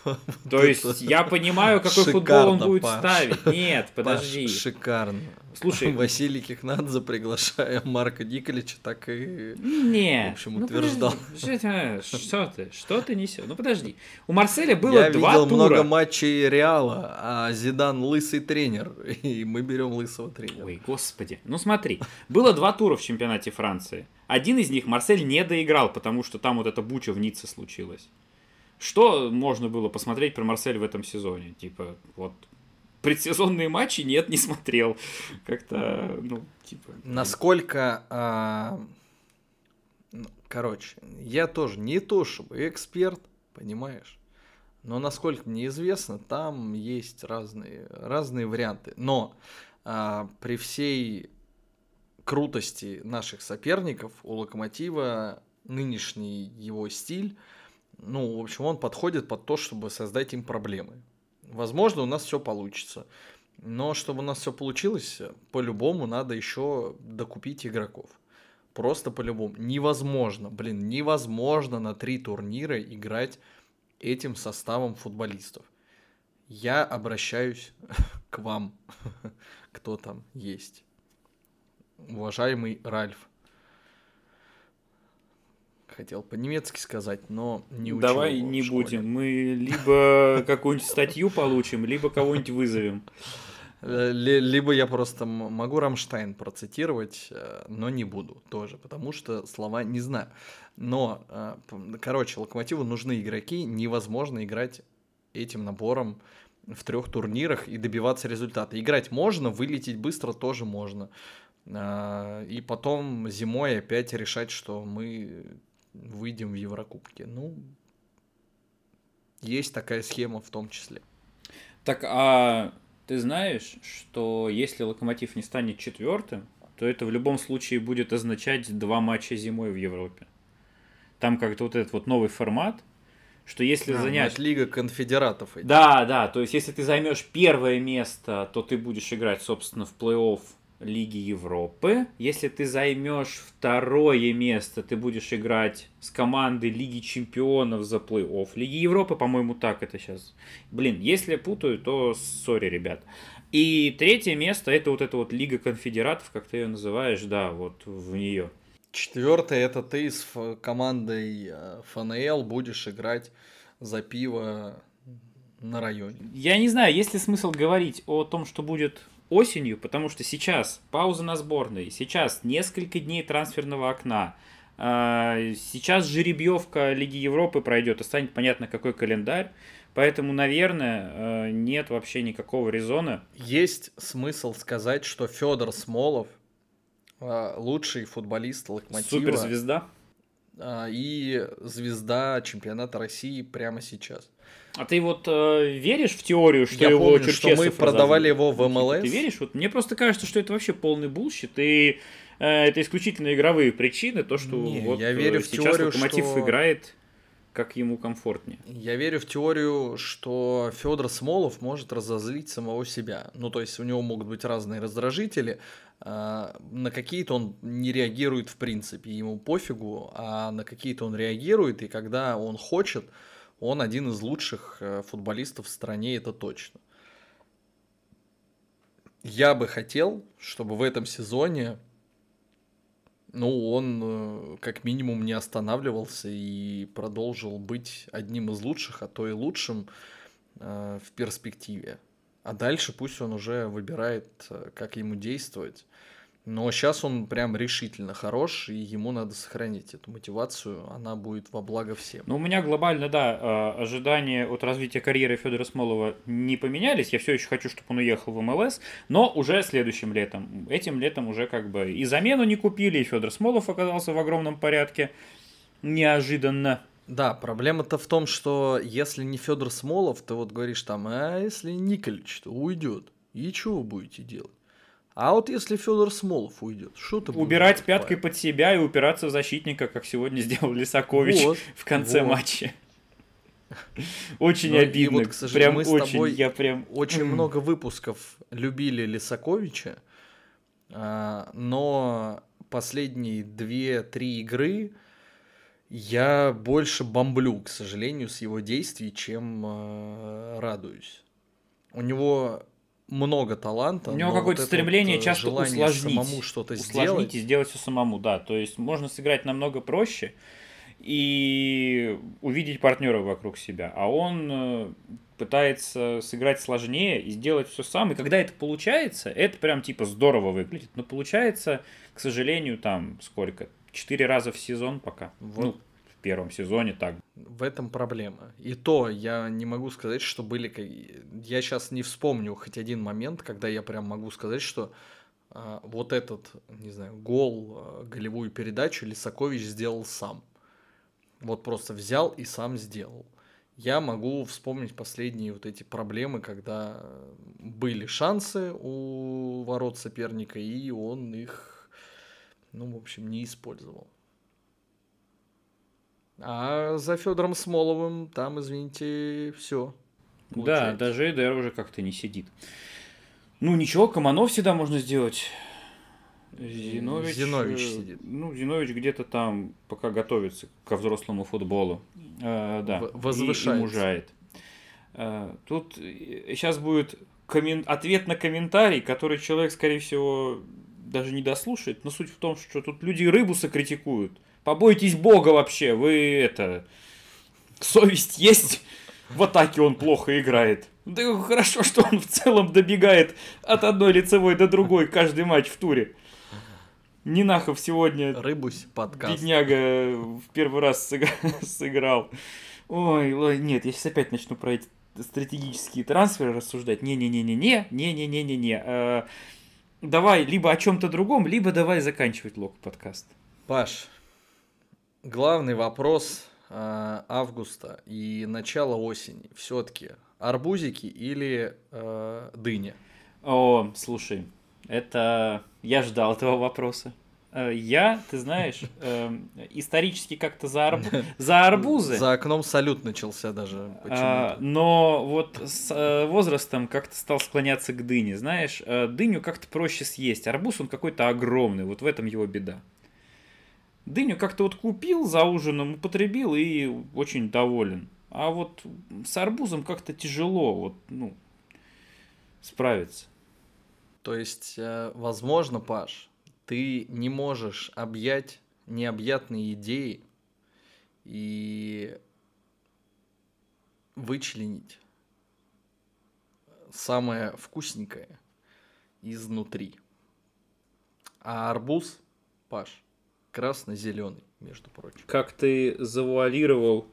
[0.49, 3.45] То есть я понимаю, какой футбол он будет ставить.
[3.45, 4.47] Нет, подожди.
[4.47, 5.21] шикарно.
[5.55, 9.55] Слушай, Василий Кихнадзе, приглашая Марка Николича, так и...
[9.59, 11.13] Не, в общем, ну утверждал.
[11.13, 12.69] подожди, что ты- Что ты?
[12.71, 13.43] Что ты несешь?
[13.47, 13.95] Ну подожди.
[14.27, 15.55] У Марселя было Я два видел тура.
[15.55, 18.89] много матчей Реала, а Зидан лысый тренер,
[19.23, 20.65] и мы берем лысого тренера.
[20.65, 21.39] Ой, господи.
[21.45, 21.99] Ну смотри,
[22.29, 24.07] было два тура в чемпионате Франции.
[24.27, 28.07] Один из них Марсель не доиграл, потому что там вот эта буча в Ницце случилась.
[28.79, 31.53] Что можно было посмотреть про Марсель в этом сезоне?
[31.59, 32.33] Типа, вот
[33.01, 34.97] предсезонные матчи нет, не смотрел.
[35.45, 36.91] Как-то, ну, типа...
[37.03, 38.03] Насколько...
[38.09, 38.79] а,
[40.11, 43.21] ну, Короче, я тоже не то чтобы эксперт,
[43.53, 44.19] понимаешь?
[44.83, 48.93] Но насколько мне известно, там есть разные, разные варианты.
[48.97, 49.35] Но
[49.85, 51.29] а, при всей
[52.23, 57.37] крутости наших соперников у Локомотива нынешний его стиль,
[57.97, 61.01] ну, в общем, он подходит под то, чтобы создать им проблемы.
[61.51, 63.05] Возможно, у нас все получится.
[63.61, 65.21] Но чтобы у нас все получилось,
[65.51, 68.09] по-любому надо еще докупить игроков.
[68.73, 69.55] Просто по-любому.
[69.57, 73.37] Невозможно, блин, невозможно на три турнира играть
[73.99, 75.65] этим составом футболистов.
[76.47, 77.73] Я обращаюсь
[78.29, 78.73] к вам,
[79.71, 80.83] кто там есть.
[82.09, 83.29] Уважаемый Ральф.
[86.01, 89.07] Хотел по-немецки сказать, но не учил Давай его не будем.
[89.07, 93.03] Мы либо какую-нибудь статью получим, либо кого-нибудь вызовем.
[93.81, 99.45] Э, ли- Либо я просто могу Рамштайн процитировать, э, но не буду тоже, потому что
[99.45, 100.29] слова не знаю.
[100.75, 101.55] Но, э,
[102.01, 104.81] короче, Локомотиву нужны игроки, невозможно играть
[105.33, 106.19] этим набором
[106.65, 108.79] в трех турнирах и добиваться результата.
[108.79, 111.09] Играть можно, вылететь быстро тоже можно.
[111.67, 115.45] И потом зимой опять решать, что мы
[115.93, 117.23] выйдем в Еврокубки.
[117.23, 117.55] Ну,
[119.41, 121.01] есть такая схема в том числе.
[121.83, 122.73] Так, а
[123.07, 128.77] ты знаешь, что если Локомотив не станет четвертым, то это в любом случае будет означать
[128.77, 130.27] два матча зимой в Европе.
[131.19, 132.81] Там как-то вот этот вот новый формат,
[133.45, 134.33] что если А, занять...
[134.33, 135.57] это Лига конфедератов.
[135.57, 135.67] идет.
[135.67, 139.93] Да, да, то есть если ты займешь первое место, то ты будешь играть, собственно, в
[139.99, 140.41] плей-офф
[140.81, 142.07] Лиги Европы.
[142.17, 148.49] Если ты займешь второе место, ты будешь играть с командой Лиги Чемпионов за плей-офф.
[148.55, 150.33] Лиги Европы, по-моему, так это сейчас.
[150.71, 153.03] Блин, если путаю, то сори, ребят.
[153.51, 157.85] И третье место это вот эта вот Лига Конфедератов, как ты ее называешь, да, вот
[157.85, 158.49] в нее.
[158.91, 160.25] Четвертое это ты с
[160.61, 163.31] командой э, ФНЛ будешь играть
[163.79, 164.81] за пиво
[165.61, 166.17] на районе.
[166.33, 169.01] Я не знаю, есть ли смысл говорить о том, что будет
[169.31, 174.35] осенью, потому что сейчас пауза на сборной, сейчас несколько дней трансферного окна,
[174.77, 179.51] а, сейчас жеребьевка Лиги Европы пройдет, и станет понятно, какой календарь.
[179.93, 181.11] Поэтому, наверное,
[181.47, 183.25] э, нет вообще никакого резона.
[183.35, 186.27] Есть смысл сказать, что Федор Смолов
[187.19, 189.19] э, лучший футболист Локомотива.
[189.19, 189.83] Суперзвезда.
[190.57, 194.29] А, и звезда чемпионата России прямо сейчас.
[194.75, 198.51] А ты вот э, веришь в теорию, что Я его помню, что мы продавали его
[198.51, 199.01] в МЛС.
[199.01, 199.39] Ты веришь?
[199.39, 201.99] Вот мне просто кажется, что это вообще полный bullshit, и
[202.39, 205.87] э, это исключительно игровые причины, то, что Не, вот я верю э, в сейчас теорию,
[205.87, 206.39] Локомотив что...
[206.39, 206.93] играет
[207.53, 208.59] как ему комфортнее.
[208.65, 213.29] Я верю в теорию, что Федор Смолов может разозлить самого себя.
[213.33, 215.59] Ну, то есть у него могут быть разные раздражители,
[215.99, 221.83] а, на какие-то он не реагирует в принципе, ему пофигу, а на какие-то он реагирует,
[221.83, 223.05] и когда он хочет,
[223.61, 226.81] он один из лучших э, футболистов в стране, это точно.
[229.23, 231.77] Я бы хотел, чтобы в этом сезоне
[233.33, 239.27] ну, он э, как минимум не останавливался и продолжил быть одним из лучших, а то
[239.27, 239.87] и лучшим
[240.59, 241.97] э, в перспективе.
[242.43, 245.85] А дальше пусть он уже выбирает, э, как ему действовать.
[246.45, 251.61] Но сейчас он прям решительно хорош, и ему надо сохранить эту мотивацию, она будет во
[251.61, 252.23] благо всем.
[252.25, 257.13] Ну, у меня глобально, да, а, ожидания от развития карьеры Федора Смолова не поменялись.
[257.13, 260.67] Я все еще хочу, чтобы он уехал в МЛС, но уже следующим летом.
[260.67, 264.59] Этим летом уже как бы и замену не купили, и Федор Смолов оказался в огромном
[264.59, 265.11] порядке.
[265.83, 266.81] Неожиданно.
[267.05, 271.71] Да, проблема-то в том, что если не Федор Смолов, ты вот говоришь там, а если
[271.71, 273.11] Николич, то уйдет.
[273.33, 274.51] И что вы будете делать?
[275.13, 279.27] А вот если Федор Смолов уйдет, что ты Убирать будешь пяткой под себя и упираться
[279.27, 282.29] в защитника, как сегодня сделал Лисакович вот, в конце вот.
[282.29, 282.73] матча.
[284.39, 285.19] Очень ну, обидно.
[285.19, 286.85] Вот, к сожалению, прям мы с очень, тобой я прям...
[286.89, 289.97] очень много выпусков любили Лисаковича,
[290.91, 294.91] а, но последние две-три игры
[295.89, 301.21] я больше бомблю, к сожалению, с его действий, чем э, радуюсь.
[301.91, 302.63] У него
[303.11, 304.11] много таланта.
[304.11, 306.01] У него какое-то вот стремление вот часто усложнить.
[306.01, 307.35] самому что-то усложнить сделать.
[307.35, 308.39] и сделать все самому, да.
[308.39, 310.33] То есть можно сыграть намного проще
[310.99, 313.91] и увидеть партнера вокруг себя.
[313.95, 314.93] А он э,
[315.37, 318.11] пытается сыграть сложнее и сделать все сам.
[318.11, 320.89] И когда это получается, это прям типа здорово выглядит.
[320.95, 321.83] Но получается,
[322.13, 323.67] к сожалению, там сколько?
[323.91, 325.33] Четыре раза в сезон пока.
[325.39, 325.65] Вот.
[325.65, 325.75] Ну,
[326.21, 327.15] первом сезоне так.
[327.35, 328.53] В этом проблема.
[328.57, 331.23] И то я не могу сказать, что были...
[331.43, 334.93] Я сейчас не вспомню хоть один момент, когда я прям могу сказать, что
[335.49, 340.43] а, вот этот, не знаю, гол, а, голевую передачу Лисакович сделал сам.
[341.41, 343.25] Вот просто взял и сам сделал.
[343.75, 347.03] Я могу вспомнить последние вот эти проблемы, когда
[347.57, 351.89] были шансы у ворот соперника, и он их,
[352.73, 354.07] ну, в общем, не использовал.
[356.43, 359.93] А за Федором Смоловым там, извините, все.
[360.49, 362.47] Да, даже ЭДР уже как-то не сидит.
[363.59, 365.51] Ну ничего, Команов всегда можно сделать.
[366.59, 368.19] Зинович, Зинович э, сидит.
[368.23, 372.01] Ну, Зинович где-то там пока готовится ко взрослому футболу.
[372.41, 373.01] Э, да.
[373.13, 373.73] Возвышается.
[373.73, 374.29] И, и мужает.
[375.13, 377.15] Э, тут сейчас будет
[377.45, 377.83] коммен...
[377.85, 380.61] ответ на комментарий, который человек, скорее всего,
[381.05, 382.03] даже не дослушает.
[382.03, 384.33] Но суть в том, что тут люди рыбу сокритикуют.
[384.63, 386.85] Побойтесь Бога вообще, вы это...
[387.79, 388.83] Совесть есть?
[389.29, 390.87] В атаке он плохо играет.
[391.05, 395.77] Да хорошо, что он в целом добегает от одной лицевой до другой каждый матч в
[395.77, 396.13] туре.
[397.23, 398.33] Нинахов сегодня...
[398.39, 399.33] Рыбусь подкаст.
[399.33, 401.11] Бедняга в первый раз
[401.61, 402.29] сыграл.
[402.87, 404.87] Ой, нет, я сейчас опять начну про эти
[405.19, 407.01] стратегические трансферы рассуждать.
[407.01, 408.83] Не-не-не-не-не, не-не-не-не-не.
[408.85, 409.27] А,
[410.01, 413.27] давай либо о чем-то другом, либо давай заканчивать лог подкаст.
[413.67, 414.07] Паш,
[415.23, 422.95] главный вопрос э, августа и начала осени все-таки арбузики или э, дыня?
[423.43, 424.45] О, слушай,
[424.87, 427.13] это я ждал этого вопроса.
[427.51, 431.07] Э, я, ты знаешь, эм, исторически как-то за, арбу...
[431.37, 432.17] за арбузы.
[432.17, 433.91] За окном салют начался даже.
[434.05, 438.37] А, но вот с э, возрастом как-то стал склоняться к дыне.
[438.37, 440.47] Знаешь, э, дыню как-то проще съесть.
[440.47, 441.83] Арбуз он какой-то огромный.
[441.83, 442.79] Вот в этом его беда.
[444.05, 448.09] Дыню как-то вот купил за ужином, употребил и очень доволен.
[448.29, 448.83] А вот
[449.25, 451.35] с арбузом как-то тяжело вот, ну,
[452.61, 453.27] справиться.
[454.21, 456.29] То есть, возможно, Паш,
[456.65, 460.21] ты не можешь объять необъятные идеи
[461.23, 462.17] и
[464.15, 464.99] вычленить
[466.91, 468.39] самое вкусненькое
[469.21, 469.95] изнутри.
[471.39, 472.19] А арбуз,
[472.69, 473.03] Паш,
[473.51, 475.21] красно-зеленый, между прочим.
[475.25, 477.07] Как ты завуалировал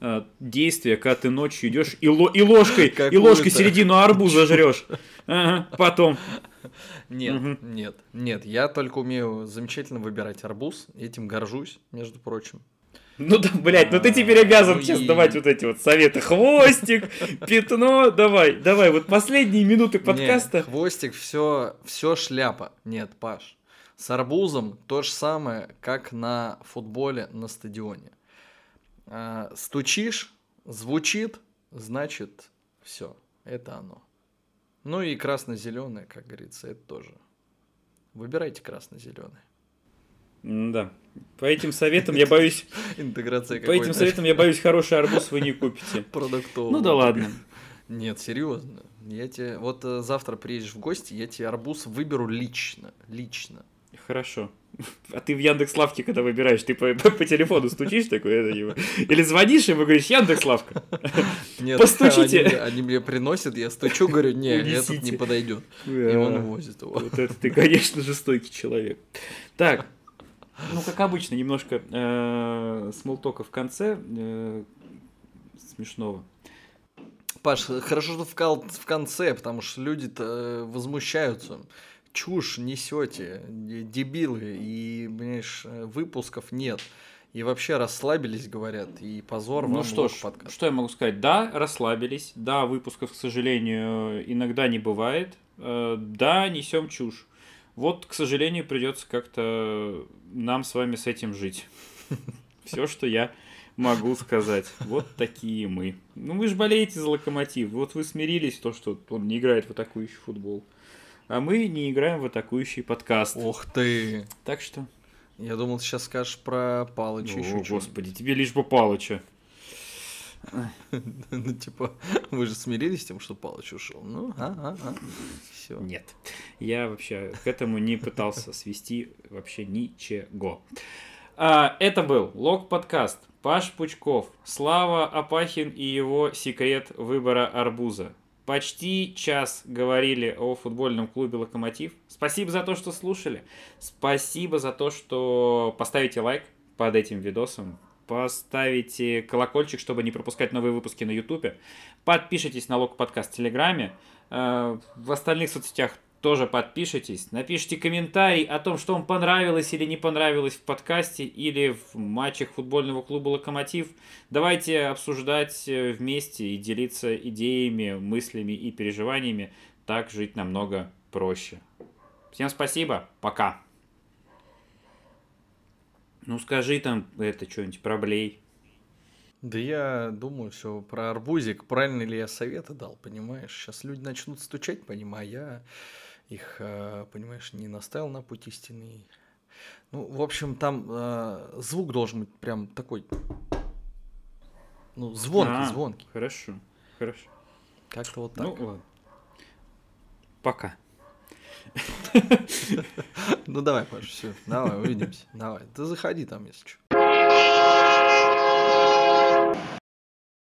[0.00, 4.86] э, действие, когда ты ночью идешь и, ло- и ложкой, и ложкой середину арбуза жрешь.
[5.26, 6.18] Ага, потом.
[7.08, 7.58] Нет, угу.
[7.62, 8.44] нет, нет.
[8.44, 10.86] Я только умею замечательно выбирать арбуз.
[10.94, 12.62] Этим горжусь, между прочим.
[13.18, 15.06] Ну да, блядь, ну ты теперь обязан ну, сейчас и...
[15.06, 16.20] давать вот эти вот советы.
[16.20, 17.10] Хвостик,
[17.46, 20.58] пятно, давай, давай, вот последние минуты подкаста.
[20.58, 22.72] Нет, хвостик, все, все шляпа.
[22.84, 23.56] Нет, Паш,
[24.02, 28.10] с арбузом то же самое, как на футболе на стадионе.
[29.06, 30.34] А, стучишь,
[30.64, 31.38] звучит,
[31.70, 32.50] значит,
[32.82, 34.02] все, это оно.
[34.82, 37.14] Ну и красно-зеленое, как говорится, это тоже.
[38.12, 39.44] Выбирайте красно-зеленое.
[40.42, 40.92] Да.
[41.38, 42.66] По этим советам я боюсь...
[42.96, 46.02] Интеграция По этим советам я боюсь, хороший арбуз вы не купите.
[46.02, 46.72] Продуктовый.
[46.72, 47.30] Ну да ладно.
[47.86, 48.82] Нет, серьезно.
[49.06, 49.58] Я тебе...
[49.58, 52.92] Вот э, завтра приедешь в гости, я тебе арбуз выберу лично.
[53.06, 53.64] Лично.
[54.06, 54.50] Хорошо.
[55.12, 58.56] А ты в Яндекс Лавке, когда выбираешь, ты по, по, по телефону стучишь такой, это
[58.56, 58.74] его.
[58.96, 60.82] Или звонишь ему, говоришь, Яндекс Лавка.
[61.60, 62.40] Нет, Постучите.
[62.40, 65.62] Они, они мне приносят, я стучу, говорю, не, этот не подойдет.
[65.86, 66.92] И он увозит его.
[66.92, 68.98] Вот это ты, конечно, жестокий человек.
[69.56, 69.86] Так,
[70.72, 74.62] ну, как обычно, немножко э, смолтока в конце э,
[75.74, 76.22] смешного.
[77.42, 81.60] Паш, хорошо, что в, в конце, потому что люди-то э, возмущаются
[82.12, 86.80] чушь несете, дебилы, и, понимаешь, выпусков нет.
[87.32, 90.54] И вообще расслабились, говорят, и позор ну вам что ж, подкаст.
[90.54, 91.18] что я могу сказать?
[91.20, 97.26] Да, расслабились, да, выпусков, к сожалению, иногда не бывает, э, да, несем чушь.
[97.74, 101.66] Вот, к сожалению, придется как-то нам с вами с этим жить.
[102.64, 103.32] Все, что я
[103.76, 104.66] могу сказать.
[104.80, 105.96] Вот такие мы.
[106.14, 107.70] Ну, вы же болеете за локомотив.
[107.70, 110.62] Вот вы смирились, то, что он не играет в атакующий футбол
[111.28, 113.36] а мы не играем в атакующий подкаст.
[113.36, 114.26] Ох ты!
[114.44, 114.86] Так что...
[115.38, 117.56] Я думал, ты сейчас скажешь про Палыча еще.
[117.56, 119.22] О, господи, тебе лишь бы Палыча.
[121.30, 121.92] Ну, типа,
[122.30, 124.02] вы же смирились с тем, что Палыч ушел.
[124.02, 124.94] Ну, а, а, а.
[125.52, 125.78] Все.
[125.78, 126.14] Нет.
[126.60, 130.62] Я вообще к этому не пытался свести вообще ничего.
[131.36, 133.18] А, это был Лог подкаст.
[133.40, 138.12] Паш Пучков, Слава Апахин и его секрет выбора арбуза.
[138.44, 141.92] Почти час говорили о футбольном клубе «Локомотив».
[142.08, 143.44] Спасибо за то, что слушали.
[143.78, 146.42] Спасибо за то, что поставите лайк
[146.76, 147.78] под этим видосом.
[148.08, 151.54] Поставите колокольчик, чтобы не пропускать новые выпуски на YouTube.
[152.04, 153.92] Подпишитесь на Лок подкаст в Телеграме.
[154.30, 159.96] Э, в остальных соцсетях тоже подпишитесь, напишите комментарий о том, что вам понравилось или не
[159.96, 163.88] понравилось в подкасте или в матчах футбольного клуба «Локомотив».
[164.30, 169.52] Давайте обсуждать э, вместе и делиться идеями, мыслями и переживаниями.
[169.84, 171.60] Так жить намного проще.
[172.30, 173.60] Всем спасибо, пока.
[176.24, 178.38] Ну скажи там это что-нибудь про Блей.
[179.42, 181.64] Да я думаю, все про арбузик.
[181.64, 183.52] Правильно ли я советы дал, понимаешь?
[183.52, 185.62] Сейчас люди начнут стучать по ним, а я
[186.32, 189.06] их, э, понимаешь, не наставил на путь истинный.
[189.90, 193.06] Ну, в общем, там э, звук должен быть прям такой,
[194.96, 196.06] ну, звонкий, а, звонкий.
[196.12, 196.54] Хорошо,
[196.98, 197.28] хорошо.
[197.88, 198.46] Как-то вот так.
[198.46, 198.82] Ну, ладно.
[200.42, 200.76] Пока.
[203.46, 205.26] Ну давай, Паша, все, давай, увидимся.
[205.34, 206.81] Давай, ты заходи там, если что.